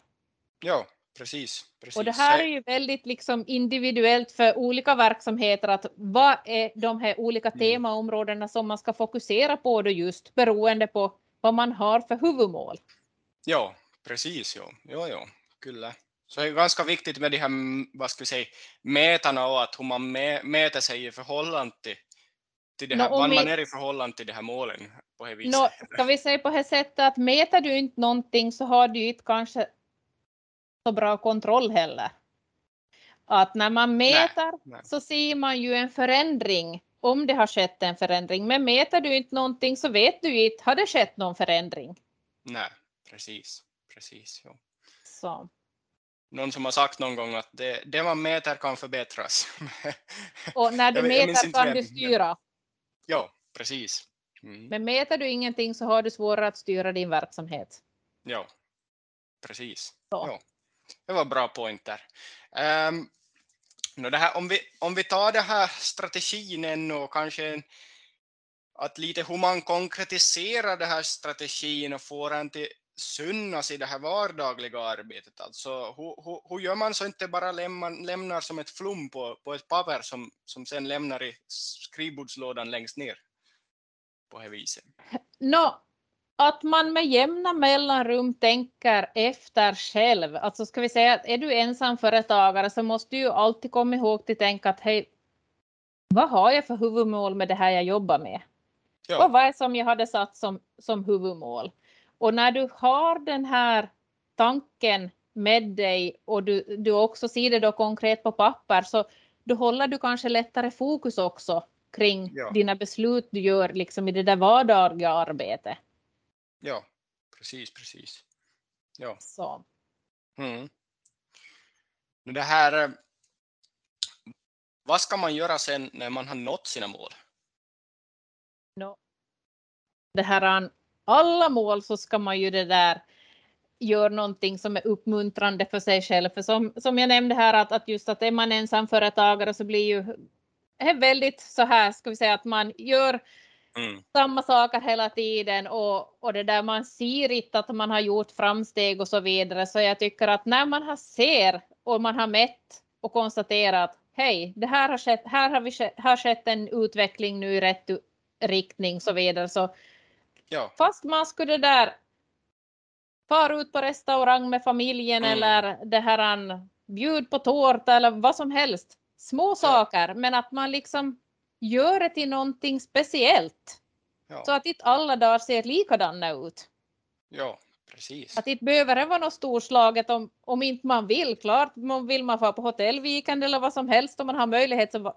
ja 0.65 0.85
precis. 1.17 1.65
precis. 1.79 1.97
Och 1.97 2.05
det 2.05 2.11
här 2.11 2.39
är 2.39 2.43
ju 2.47 2.61
väldigt 2.61 3.05
liksom 3.05 3.43
individuellt 3.47 4.31
för 4.31 4.57
olika 4.57 4.95
verksamheter 4.95 5.67
att 5.67 5.85
vad 5.95 6.37
är 6.45 6.71
de 6.75 7.01
här 7.01 7.19
olika 7.19 7.49
Mm. 7.49 7.59
temaområdena 7.59 8.47
som 8.47 8.67
man 8.67 8.77
ska 8.77 8.93
fokusera 8.93 9.57
på 9.57 9.81
då 9.81 9.89
just 9.91 10.35
beroende 10.35 10.87
på 10.87 11.13
vad 11.41 11.53
man 11.53 11.71
har 11.71 11.99
för 11.99 12.15
huvudmål. 12.17 12.77
Ja, 13.45 13.75
precis. 14.07 14.55
Ja, 14.55 14.71
ja, 14.89 15.07
ja. 15.07 15.27
Kyllä. 15.59 15.93
Så 16.27 16.41
det 16.41 16.47
är 16.47 16.51
ganska 16.51 16.83
viktigt 16.83 17.17
med 17.17 17.31
de 17.31 17.37
här, 17.37 17.49
vad 17.97 18.11
ska 18.11 18.21
vi 18.21 18.25
säga, 18.25 18.45
mätarna 18.81 19.47
och 19.47 19.63
att 19.63 19.75
hur 19.79 19.85
man 19.85 20.11
mä, 20.11 20.43
mäter 20.43 20.79
sig 20.79 21.05
i 21.05 21.11
förhållande 21.11 21.75
till, 21.81 21.95
till 22.77 22.89
det 22.89 22.95
här, 22.95 23.11
om 23.11 23.19
vad 23.19 23.29
vi- 23.29 23.35
man 23.35 23.47
är 23.47 23.59
i 23.59 23.65
förhållande 23.65 24.17
till 24.17 24.25
de 24.25 24.33
här 24.33 24.41
målen 24.41 24.91
på 25.17 25.25
det 25.25 25.35
viset. 25.35 25.59
Nå, 25.59 25.69
ska 25.91 26.03
vi 26.03 26.17
säga 26.17 26.39
på 26.39 26.49
det 26.49 26.63
sättet 26.63 26.99
att 26.99 27.17
mäter 27.17 27.61
du 27.61 27.77
inte 27.77 28.01
någonting 28.01 28.51
så 28.51 28.65
har 28.65 28.87
du 28.87 29.03
inte 29.03 29.23
kanske 29.25 29.67
så 30.87 30.91
bra 30.91 31.17
kontroll 31.17 31.71
heller. 31.71 32.11
Att 33.27 33.55
när 33.55 33.69
man 33.69 33.97
mäter 33.97 34.51
nej. 34.63 34.81
så 34.83 35.01
ser 35.01 35.35
man 35.35 35.61
ju 35.61 35.73
en 35.73 35.89
förändring 35.89 36.83
om 36.99 37.27
det 37.27 37.33
har 37.33 37.47
skett 37.47 37.83
en 37.83 37.97
förändring. 37.97 38.47
Men 38.47 38.63
mäter 38.63 39.01
du 39.01 39.15
inte 39.15 39.35
någonting 39.35 39.77
så 39.77 39.89
vet 39.89 40.21
du 40.21 40.41
inte, 40.45 40.63
har 40.63 40.75
det 40.75 40.87
skett 40.87 41.17
någon 41.17 41.35
förändring? 41.35 42.01
Nej, 42.43 42.69
precis. 43.09 43.63
precis 43.93 44.41
ja. 44.43 44.55
Så. 45.03 45.49
Någon 46.35 46.51
som 46.51 46.65
har 46.65 46.71
sagt 46.71 46.99
någon 46.99 47.15
gång 47.15 47.35
att 47.35 47.49
det, 47.51 47.83
det 47.85 48.03
man 48.03 48.21
mäter 48.21 48.55
kan 48.55 48.77
förbättras. 48.77 49.47
Och 50.55 50.73
när 50.73 50.91
du 50.91 51.01
mäter 51.01 51.51
kan 51.51 51.73
du 51.73 51.83
styra. 51.83 52.37
ja, 53.05 53.33
precis. 53.57 54.03
Mm. 54.43 54.67
Men 54.67 54.83
mäter 54.83 55.17
du 55.17 55.27
ingenting 55.27 55.75
så 55.75 55.85
har 55.85 56.01
du 56.01 56.11
svårare 56.11 56.47
att 56.47 56.57
styra 56.57 56.91
din 56.91 57.09
verksamhet. 57.09 57.79
Ja, 58.23 58.47
precis. 59.47 59.87
Så. 59.87 59.95
Ja. 60.09 60.39
Det 61.07 61.13
var 61.13 61.25
bra 61.25 61.47
pointer. 61.47 62.01
Um, 62.89 63.09
no, 63.95 64.09
det 64.09 64.17
här, 64.17 64.37
om, 64.37 64.47
vi, 64.47 64.59
om 64.79 64.95
vi 64.95 65.03
tar 65.03 65.31
det 65.31 65.41
här 65.41 65.67
strategin 65.67 66.65
ännu 66.65 66.93
och 66.93 67.13
kanske 67.13 67.63
att 68.73 68.97
lite 68.97 69.23
hur 69.23 69.37
man 69.37 69.61
konkretiserar 69.61 70.77
det 70.77 70.85
här 70.85 71.03
strategin 71.03 71.93
och 71.93 72.01
får 72.01 72.29
den 72.29 72.49
till 72.49 72.67
synnas 72.95 73.71
i 73.71 73.77
det 73.77 73.85
här 73.85 73.99
vardagliga 73.99 74.79
arbetet. 74.79 75.41
Alltså 75.41 75.69
hur, 75.69 76.23
hur, 76.25 76.49
hur 76.49 76.59
gör 76.59 76.75
man 76.75 76.93
så 76.93 77.05
inte 77.05 77.27
bara 77.27 77.51
lämnar, 77.51 78.05
lämnar 78.05 78.41
som 78.41 78.59
ett 78.59 78.69
flum 78.69 79.09
på, 79.09 79.37
på 79.43 79.53
ett 79.53 79.67
papper 79.67 79.99
som, 80.01 80.31
som 80.45 80.65
sen 80.65 80.87
lämnar 80.87 81.23
i 81.23 81.37
skrivbordslådan 81.47 82.71
längst 82.71 82.97
ner 82.97 83.17
på 84.29 84.39
det 84.39 84.49
viset? 84.49 84.83
Nå, 85.39 85.81
att 86.35 86.63
man 86.63 86.93
med 86.93 87.05
jämna 87.05 87.53
mellanrum 87.53 88.33
tänker 88.33 89.11
efter 89.15 89.73
själv. 89.73 90.35
Alltså 90.35 90.65
ska 90.65 90.81
vi 90.81 90.89
säga 90.89 91.13
att 91.13 91.25
är 91.25 91.37
du 91.37 91.53
ensamföretagare 91.53 92.69
så 92.69 92.83
måste 92.83 93.15
du 93.15 93.19
ju 93.19 93.29
alltid 93.29 93.71
komma 93.71 93.95
ihåg 93.95 94.31
att 94.31 94.39
tänka 94.39 94.69
att 94.69 94.79
hej, 94.79 95.09
vad 96.07 96.29
har 96.29 96.51
jag 96.51 96.67
för 96.67 96.77
huvudmål 96.77 97.35
med 97.35 97.47
det 97.47 97.55
här 97.55 97.71
jag 97.71 97.83
jobbar 97.83 98.19
med? 98.19 98.41
Ja, 99.07 99.25
Och 99.25 99.31
vad 99.31 99.41
är 99.41 99.53
som 99.53 99.75
jag 99.75 99.85
hade 99.85 100.07
satt 100.07 100.37
som, 100.37 100.59
som 100.81 101.05
huvudmål? 101.05 101.71
Och 102.17 102.33
när 102.33 102.51
du 102.51 102.69
har 102.71 103.19
den 103.19 103.45
här 103.45 103.89
tanken 104.35 105.11
med 105.33 105.63
dig 105.69 106.21
och 106.25 106.43
du, 106.43 106.75
du 106.77 106.91
också 106.91 107.27
ser 107.27 107.49
det 107.49 107.59
då 107.59 107.71
konkret 107.71 108.23
på 108.23 108.31
papper 108.31 108.81
så 108.81 109.09
då 109.43 109.55
håller 109.55 109.87
du 109.87 109.97
kanske 109.97 110.29
lättare 110.29 110.71
fokus 110.71 111.17
också 111.17 111.67
kring 111.91 112.31
Ja. 112.33 112.51
dina 112.51 112.75
beslut 112.75 113.29
du 113.31 113.39
gör 113.39 113.69
liksom 113.69 114.07
i 114.07 114.11
det 114.11 114.23
där 114.23 114.35
vardagliga 114.35 115.09
arbetet. 115.11 115.77
ja, 116.59 116.85
precis, 117.37 117.73
precis. 117.73 118.23
Ja. 118.97 119.17
Så. 119.19 119.65
Mm. 120.37 120.69
Det 122.23 122.41
här, 122.41 122.83
eh, 122.83 122.89
vad 124.83 125.01
ska 125.01 125.17
man 125.17 125.35
göra 125.35 125.59
sen 125.59 125.89
när 125.93 126.09
man 126.09 126.27
har 126.27 126.35
nått 126.35 126.67
sina 126.67 126.87
mål? 126.87 127.11
No. 128.75 128.97
Det 130.13 130.21
här, 130.23 130.69
alla 131.05 131.49
mål 131.49 131.83
så 131.83 131.97
ska 131.97 132.19
man 132.19 132.39
ju 132.39 132.49
det 132.49 132.65
där 132.65 133.01
göra 133.79 134.09
någonting 134.09 134.57
som 134.57 134.77
är 134.77 134.87
uppmuntrande 134.87 135.65
för 135.65 135.79
sig 135.79 136.01
själv. 136.01 136.29
För 136.29 136.41
som, 136.41 136.73
som 136.77 136.99
jag 136.99 137.07
nämnde 137.07 137.35
här 137.35 137.53
att, 137.53 137.71
att 137.71 137.87
just 137.87 138.09
att 138.09 138.21
är 138.21 138.31
man 138.31 138.51
ensamföretagare 138.51 139.53
så 139.53 139.63
blir 139.63 139.85
ju 139.85 140.05
är 140.77 140.99
väldigt 140.99 141.41
så 141.41 141.65
här 141.65 141.91
ska 141.91 142.09
vi 142.09 142.15
säga 142.15 142.33
att 142.33 142.45
man 142.45 142.71
gör 142.77 143.19
Mm. 143.77 144.03
samma 144.11 144.41
saker 144.41 144.81
hela 144.81 145.09
tiden 145.09 145.67
och, 145.67 146.23
och 146.23 146.33
det 146.33 146.43
där 146.43 146.63
man 146.63 146.85
ser 146.85 147.31
inte 147.31 147.59
att 147.59 147.75
man 147.75 147.91
har 147.91 147.99
gjort 147.99 148.31
framsteg 148.31 149.01
och 149.01 149.07
så 149.07 149.19
vidare. 149.19 149.67
Så 149.67 149.79
jag 149.79 149.99
tycker 149.99 150.27
att 150.27 150.45
när 150.45 150.65
man 150.65 150.83
har 150.83 150.95
ser 150.95 151.61
och 151.83 152.01
man 152.01 152.19
har 152.19 152.27
mätt 152.27 152.81
och 153.01 153.13
konstaterat 153.13 153.97
hej, 154.13 154.53
det 154.55 154.67
här 154.67 154.89
har 154.89 154.97
skett, 154.97 155.21
här 155.25 155.49
har 155.49 155.61
vi 155.61 155.71
skett, 155.71 155.93
har 155.97 156.17
skett 156.17 156.47
en 156.47 156.67
utveckling 156.67 157.39
nu 157.39 157.55
i 157.55 157.61
rätt 157.61 157.89
riktning 158.39 159.01
så 159.01 159.13
vidare. 159.13 159.49
Så 159.49 159.75
Ja, 160.49 160.71
fast 160.77 161.03
man 161.03 161.25
skulle 161.25 161.57
där 161.57 161.95
fara 163.29 163.55
ut 163.61 163.71
på 163.71 163.81
restaurang 163.81 164.49
med 164.49 164.63
familjen 164.63 165.23
Mm. 165.23 165.37
eller 165.43 165.85
det 165.85 165.99
här 165.99 166.17
an, 166.19 166.69
bjud 166.87 167.29
på 167.29 167.39
tårta 167.39 167.93
eller 167.93 168.11
vad 168.11 168.35
som 168.35 168.51
helst. 168.51 168.97
Små 169.17 169.55
saker, 169.55 170.13
men 170.13 170.33
att 170.33 170.51
man 170.51 170.71
liksom 170.71 171.19
gör 171.59 171.99
det 171.99 172.09
till 172.09 172.29
någonting 172.29 172.79
speciellt. 172.79 173.81
Så 174.27 174.51
ja, 174.51 174.55
att 174.55 174.65
inte 174.65 174.83
alla 174.83 175.15
dagar 175.15 175.39
ser 175.39 175.63
likadana 175.63 176.31
ut. 176.31 176.69
ja, 177.29 177.59
precis. 177.91 178.37
Att 178.37 178.47
inte 178.47 178.65
behöver 178.65 178.95
det 178.95 179.05
vara 179.05 179.19
något 179.19 179.33
storslaget 179.33 180.09
om, 180.09 180.29
om 180.41 180.63
inte 180.63 180.87
man 180.87 181.07
vill. 181.07 181.35
Klart, 181.39 181.75
man 181.75 182.07
vill 182.07 182.23
man 182.23 182.39
få 182.39 182.53
på 182.53 182.61
hotellweekend 182.61 183.43
eller 183.43 183.59
vad 183.59 183.73
som 183.73 183.89
helst 183.89 184.19
om 184.19 184.27
man 184.27 184.35
har 184.35 184.47
möjlighet 184.47 184.91
så 184.91 185.15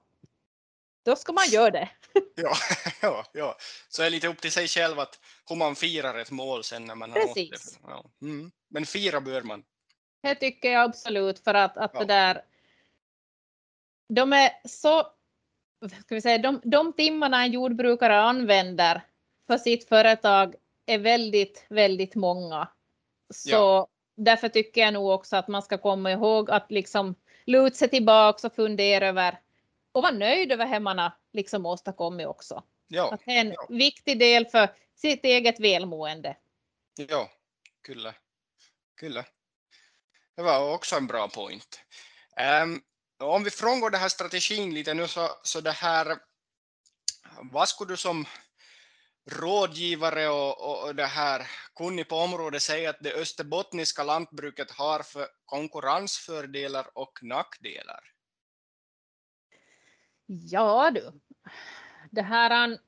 då 1.09 1.17
ska 1.17 1.33
man 1.33 1.49
göra 1.49 1.71
det. 1.71 1.89
Ja, 2.35 2.57
ja, 3.03 3.25
ja. 3.33 3.57
Så 3.89 4.03
är 4.03 4.05
det 4.05 4.11
lite 4.11 4.29
upp 4.29 4.41
till 4.41 4.53
sig 4.53 4.69
själv 4.69 4.99
att 4.99 5.21
hur 5.49 5.57
man 5.57 5.77
firar 5.77 6.19
ett 6.19 6.31
mål 6.31 6.65
sen 6.65 6.85
när 6.85 6.95
man 6.95 7.11
har 7.11 7.19
nått 7.19 7.35
Precis. 7.35 7.73
det. 7.73 7.79
Ja. 7.87 8.05
Mm. 8.23 8.51
Men 8.69 8.87
fira 8.87 9.21
bör 9.21 9.43
man. 9.43 9.65
Det 10.23 10.35
tycker 10.35 10.73
jag 10.73 10.85
absolut 10.85 11.39
för 11.39 11.55
att, 11.55 11.77
att 11.77 11.91
Ja. 11.95 12.01
det 12.01 12.07
där 12.07 12.43
de 14.09 14.33
är 14.33 14.51
så, 14.69 15.03
ska 16.01 16.15
vi 16.15 16.21
säga, 16.21 16.39
de, 16.39 16.61
de 16.65 16.93
timmarna 16.93 17.45
en 17.45 17.53
jordbrukare 17.53 18.21
använder 18.21 19.03
för 19.47 19.59
sitt 19.59 19.89
företag 19.89 20.55
är 20.87 20.99
väldigt, 20.99 21.67
väldigt 21.69 22.15
många. 22.15 22.69
Så 23.35 23.51
ja. 23.51 23.89
därför 24.17 24.49
tycker 24.49 24.81
jag 24.81 24.95
nog 24.95 25.11
också 25.11 25.37
att 25.37 25.49
man 25.49 25.63
ska 25.63 25.79
komma 25.79 26.13
ihåg 26.13 26.51
att 26.51 26.71
liksom 26.71 27.15
luta 27.45 27.77
sig 27.77 27.89
tillbaka 27.89 28.47
och 28.47 28.55
fundera 28.55 29.09
över 29.09 29.39
och 29.93 30.03
vara 30.03 30.13
nöjd 30.13 30.53
över 30.53 30.67
hur 30.67 30.81
man 30.81 30.99
har 30.99 31.13
liksom 31.33 31.67
åstadkommit 31.67 32.27
också. 32.27 32.65
Ja. 32.89 33.13
Att 33.15 33.21
det 33.25 33.37
är 33.37 33.41
en 33.41 33.53
ja. 33.53 33.67
viktig 33.69 34.19
del 34.19 34.47
för 34.47 34.69
sitt 34.95 35.25
eget 35.25 35.61
välmående. 35.61 36.37
Ja, 36.97 37.31
kyllä. 37.83 38.15
Kyllä. 39.01 39.25
Det 40.37 40.43
var 40.43 40.75
också 40.75 40.97
en 40.97 41.07
bra 41.07 41.29
point. 41.29 41.81
Um, 42.63 42.83
om 43.19 43.45
vi 43.45 43.51
frångår 43.51 43.91
den 43.91 44.01
här 44.01 44.09
strategin 44.09 44.75
lite 44.75 44.95
nu 44.95 45.09
så, 45.09 45.29
så 45.43 45.61
det 45.61 45.73
här, 45.73 46.19
vad 47.53 47.69
skulle 47.69 47.93
du 47.93 47.97
som 47.97 48.27
rådgivare 49.31 50.29
och, 50.29 50.85
och 50.87 50.95
det 50.95 51.07
här 51.07 51.47
kunnig 51.77 52.09
på 52.09 52.17
området 52.17 52.63
säga 52.63 52.91
att 52.91 53.01
det 53.01 53.13
österbottniska 53.13 54.05
lantbruket 54.05 54.71
har 54.71 55.03
för 55.03 55.29
konkurrensfördelar 55.45 56.91
och 56.95 57.19
nackdelar? 57.23 58.01
Ja 60.31 60.91
du, 60.91 61.13
det 62.11 62.23
här 62.23 62.79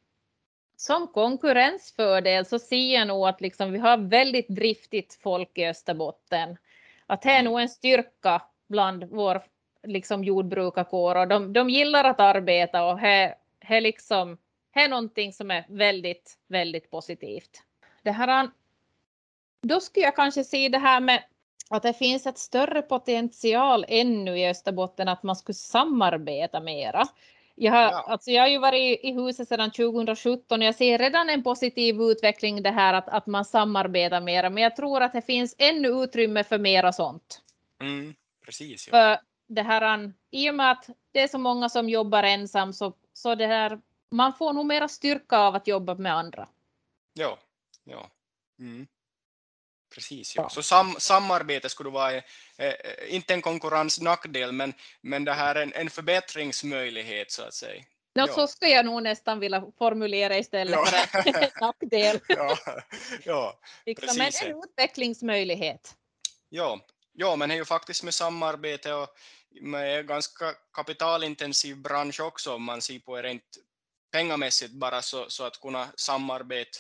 som 0.77 1.07
konkurrensfördel 1.07 2.47
så 2.47 2.59
ser 2.59 2.95
jag 2.95 3.09
nog 3.09 3.29
att 3.29 3.41
liksom 3.41 3.73
vi 3.73 3.79
har 3.79 3.97
väldigt 3.99 4.49
driftigt 4.49 5.23
folk 5.23 5.59
i 5.59 5.67
Österbotten. 5.67 6.57
Att 7.07 7.23
det 7.23 7.31
är 7.31 7.43
nog 7.43 7.61
en 7.61 7.69
styrka 7.69 8.43
bland 8.69 9.05
vår 9.05 9.43
liksom 9.83 10.25
jordbrukarkår 10.25 11.15
och 11.15 11.29
de, 11.29 11.53
de 11.53 11.71
gillar 11.71 12.05
att 12.05 12.21
arbeta 12.21 12.85
och 12.85 13.01
det 13.01 13.37
är 13.61 13.81
liksom 13.81 14.39
här 14.73 14.85
är 14.85 14.89
någonting 14.89 15.33
som 15.33 15.51
är 15.51 15.65
väldigt, 15.69 16.39
väldigt 16.49 16.91
positivt. 16.91 17.63
Det 18.03 18.13
här, 18.13 18.51
då 19.63 19.81
skulle 19.81 20.07
jag 20.07 20.17
kanske 20.17 20.45
se 20.45 20.69
det 20.69 20.79
här 20.79 21.01
med 21.01 21.25
att 21.71 21.83
det 21.83 21.93
finns 21.93 22.27
ett 22.27 22.39
större 22.39 22.83
potential 22.83 23.85
ännu 23.89 24.39
i 24.39 24.49
Österbotten 24.49 25.09
att 25.09 25.23
man 25.23 25.37
skulle 25.37 25.55
samarbeta 25.55 26.61
mera. 26.61 27.09
Jag 27.55 27.73
har, 27.73 27.83
ja. 27.83 28.05
alltså 28.09 28.31
jag 28.31 28.43
har 28.43 28.49
ju 28.49 28.59
varit 28.59 29.01
i 29.03 29.13
huset 29.13 29.49
sedan 29.49 29.71
2017 29.71 30.61
och 30.61 30.67
jag 30.67 30.75
ser 30.75 30.99
redan 30.99 31.31
en 31.31 31.43
positiv 31.43 32.01
utveckling 32.01 32.63
det 32.63 32.71
här 32.71 32.95
att, 32.95 33.09
att 33.09 33.27
man 33.27 33.45
samarbetar 33.45 34.21
mera, 34.21 34.51
men 34.51 34.63
jag 34.63 34.77
tror 34.77 35.03
att 35.03 35.13
det 35.13 35.23
finns 35.23 35.55
ännu 35.59 35.89
utrymme 35.89 36.45
för 36.45 36.59
mera 36.59 36.93
sånt. 36.93 37.43
Mm, 37.81 38.15
precis. 38.45 38.87
Ja. 38.87 38.91
För 38.91 39.19
det 39.47 39.63
här, 39.63 40.13
I 40.31 40.51
och 40.51 40.55
med 40.55 40.71
att 40.71 40.87
det 41.13 41.23
är 41.23 41.29
så 41.29 41.39
många 41.39 41.69
som 41.69 41.89
jobbar 41.89 42.23
ensam 42.23 42.73
så, 42.73 42.93
så 43.13 43.35
det 43.35 43.47
här, 43.47 43.81
man 44.11 44.33
får 44.33 44.53
nog 44.53 44.67
mera 44.67 44.89
styrka 44.89 45.39
av 45.39 45.55
att 45.55 45.67
jobba 45.67 45.95
med 45.95 46.15
andra. 46.15 46.49
Ja, 47.13 47.39
ja. 47.85 48.11
Mm. 48.59 48.87
Precis, 49.95 50.37
ja. 50.37 50.49
Så 50.49 50.63
sam, 50.63 50.95
samarbete 50.99 51.69
skulle 51.69 51.91
vara, 51.91 52.15
eh, 52.15 52.23
eh, 52.59 52.75
inte 53.09 53.35
en 53.35 53.43
konkurrensnackdel, 53.43 54.53
men, 54.53 54.75
men 55.01 55.25
det 55.25 55.33
här 55.33 55.55
är 55.55 55.63
en, 55.63 55.73
en 55.73 55.91
förbättringsmöjlighet 55.91 57.31
så 57.31 57.43
att 57.43 57.55
säga. 57.55 57.85
No, 58.15 58.27
ja. 58.27 58.27
Så 58.27 58.47
skulle 58.47 58.71
jag 58.71 58.87
nog 58.87 59.03
nästan 59.03 59.41
vilja 59.41 59.65
formulera 59.79 60.39
istället 60.39 60.75
ja. 60.75 60.85
för 60.87 61.43
en 61.43 61.51
nackdel. 61.61 62.21
ja, 62.29 62.57
ja 63.25 63.61
liksom, 63.87 64.19
men 64.19 64.33
en 64.43 64.63
utvecklingsmöjlighet. 64.65 65.95
Ja, 66.49 66.81
ja, 67.13 67.37
men 67.37 67.49
det 67.49 67.55
är 67.55 67.57
ju 67.57 67.65
faktiskt 67.65 68.03
med 68.03 68.15
samarbete 68.15 68.93
och 68.93 69.09
med 69.61 69.99
en 69.99 70.07
ganska 70.07 70.55
kapitalintensiv 70.73 71.77
bransch 71.77 72.21
också 72.21 72.55
om 72.55 72.63
man 72.63 72.83
ser 72.83 72.99
på 72.99 73.17
det 73.17 73.23
rent 73.23 73.43
pengamässigt 74.13 74.73
bara 74.73 75.03
så, 75.03 75.31
så 75.31 75.45
att 75.45 75.61
kunna 75.61 75.89
samarbeta 75.97 76.79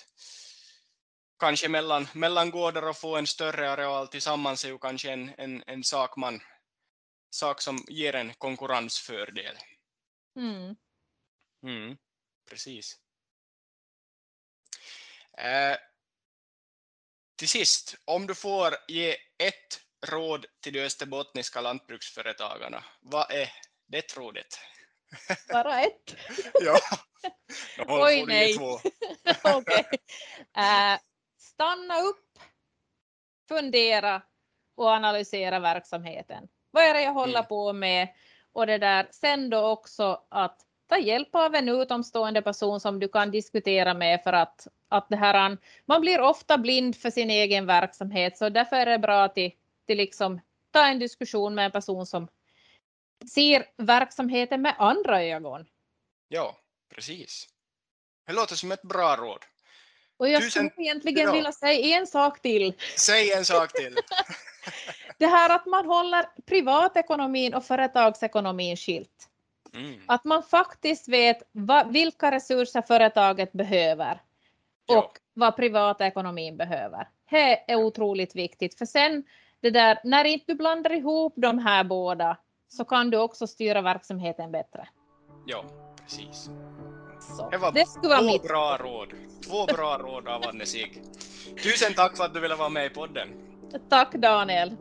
kanske 1.41 1.69
mellan, 1.69 2.09
mellan 2.13 2.51
gårdar 2.51 2.89
och 2.89 2.97
få 2.97 3.17
en 3.17 3.27
större 3.27 3.71
areal 3.71 4.09
tillsammans 4.09 4.65
är 4.65 4.69
ju 4.69 4.79
kanske 4.79 5.11
en, 5.11 5.35
en, 5.39 5.63
en 5.67 5.85
sak, 5.85 6.17
man, 6.17 6.41
sak 7.31 7.61
som 7.61 7.85
ger 7.89 8.15
en 8.15 8.35
konkurrensfördel. 8.35 9.57
Mm. 10.37 10.77
Mm, 11.63 11.97
precis. 12.51 12.99
Eh, 15.39 15.77
till 17.37 17.49
sist, 17.49 17.95
om 18.05 18.27
du 18.27 18.35
får 18.35 18.77
ge 18.89 19.17
ett 19.39 19.81
råd 20.07 20.47
till 20.61 20.73
de 20.73 20.81
österbottniska 20.81 21.61
lantbruksföretagarna, 21.61 22.85
vad 23.01 23.31
är 23.31 23.53
det 23.87 24.17
rådet? 24.17 24.59
Bara 25.53 25.81
ett? 25.81 26.17
ja. 26.61 26.81
Oj, 27.87 28.25
nej. 28.27 28.57
okay. 29.57 29.85
uh, 30.59 30.99
stanna 31.61 32.01
upp, 32.01 32.39
fundera 33.49 34.23
och 34.75 34.89
analysera 34.89 35.59
verksamheten. 35.59 36.49
Vad 36.71 36.85
är 36.85 36.95
det 36.95 37.03
jag 37.03 37.13
håller 37.13 37.39
mm. 37.39 37.49
på 37.49 37.73
med? 37.73 38.09
Och 38.53 38.67
det 38.67 38.79
där, 38.79 39.09
sen 39.11 39.51
då 39.51 39.67
också 39.67 40.23
att 40.29 40.61
ta 40.87 40.99
hjälp 40.99 41.35
av 41.35 41.55
en 41.55 41.69
utomstående 41.69 42.43
person 42.43 42.81
som 42.81 43.01
du 43.01 43.09
kan 43.09 43.31
diskutera 43.31 43.95
med 43.95 44.23
för 44.23 44.33
att, 44.33 44.67
att 44.89 45.09
det 45.09 45.17
här, 45.17 45.59
man 45.85 46.01
blir 46.01 46.21
ofta 46.21 46.59
blind 46.59 46.97
för 46.97 47.11
sin 47.11 47.31
egen 47.31 47.67
verksamhet 47.67 48.39
så 48.39 48.49
därför 48.49 48.77
är 48.77 48.87
det 48.87 48.99
bra 48.99 49.25
att 49.25 49.35
till, 49.35 49.53
till 49.87 49.99
liksom 49.99 50.41
ta 50.71 50.87
en 50.87 50.99
diskussion 50.99 51.55
med 51.55 51.65
en 51.65 51.73
person 51.73 52.07
som 52.07 52.29
ser 53.33 53.67
verksamheten 53.77 54.63
med 54.63 54.75
andra 54.79 55.23
ögon. 55.23 55.67
Ja, 56.29 56.57
precis. 56.95 57.49
Det 58.27 58.33
låter 58.33 58.55
som 58.55 58.73
ett 58.73 58.83
bra 58.83 59.17
råd. 59.17 59.45
Och 60.21 60.29
jag 60.29 60.43
Tusen... 60.43 60.71
skulle 60.71 60.87
egentligen 60.87 61.27
ja. 61.27 61.33
vilja 61.33 61.53
säga 61.53 61.99
en 61.99 62.07
sak 62.07 62.41
till. 62.41 62.75
Säg 62.97 63.33
en 63.33 63.45
sak 63.45 63.73
till. 63.73 63.97
det 65.19 65.27
här 65.27 65.55
att 65.55 65.67
man 65.67 65.87
håller 65.87 66.27
privatekonomin 66.47 67.55
och 67.55 67.65
företagsekonomin 67.65 68.77
skilt. 68.77 69.29
Mm. 69.75 70.01
Att 70.07 70.25
man 70.25 70.43
faktiskt 70.43 71.09
vet 71.09 71.39
vad, 71.53 71.93
vilka 71.93 72.31
resurser 72.31 72.83
företaget 72.83 73.53
behöver 73.53 74.23
och 74.89 74.95
ja. 74.97 75.13
vad 75.35 75.57
privatekonomin 75.57 76.57
behöver. 76.57 77.09
Det 77.31 77.73
är 77.73 77.77
otroligt 77.77 78.37
viktigt 78.37 78.79
för 78.79 78.87
sen 78.87 79.25
det 79.61 79.71
där, 79.71 79.99
när 80.05 80.25
inte 80.25 80.45
du 80.47 80.55
blandar 80.55 80.93
ihop 80.93 81.33
de 81.37 81.59
här 81.59 81.85
båda 81.85 82.37
så 82.69 82.85
kan 82.85 83.11
du 83.11 83.19
också 83.19 83.47
styra 83.47 83.83
verksamheten 83.83 84.53
bättre. 84.53 84.89
Ja, 85.47 85.65
precis. 86.03 86.51
Så. 87.37 87.51
Det 87.51 87.59
var 87.59 87.73
det 87.73 87.89
skulle 87.89 88.09
vara 88.09 88.23
mitt. 88.23 88.43
bra 88.43 88.77
råd. 88.81 89.09
Två 89.51 89.67
bra 89.67 89.99
råd 89.99 90.29
av 90.29 90.43
Anne 90.49 90.67
Sig. 90.67 91.03
Tusen 91.63 91.95
tack 91.95 92.17
för 92.17 92.25
att 92.25 92.35
du 92.35 92.41
ville 92.41 92.55
vara 92.55 92.69
med 92.69 92.87
i 92.87 92.91
podden. 92.91 93.29
Tack 93.89 94.15
Daniel 94.15 94.77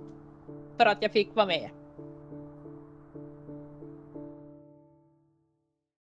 för 0.78 0.86
att 0.86 0.98
jag 1.02 1.12
fick 1.12 1.36
vara 1.36 1.46
med. 1.46 1.70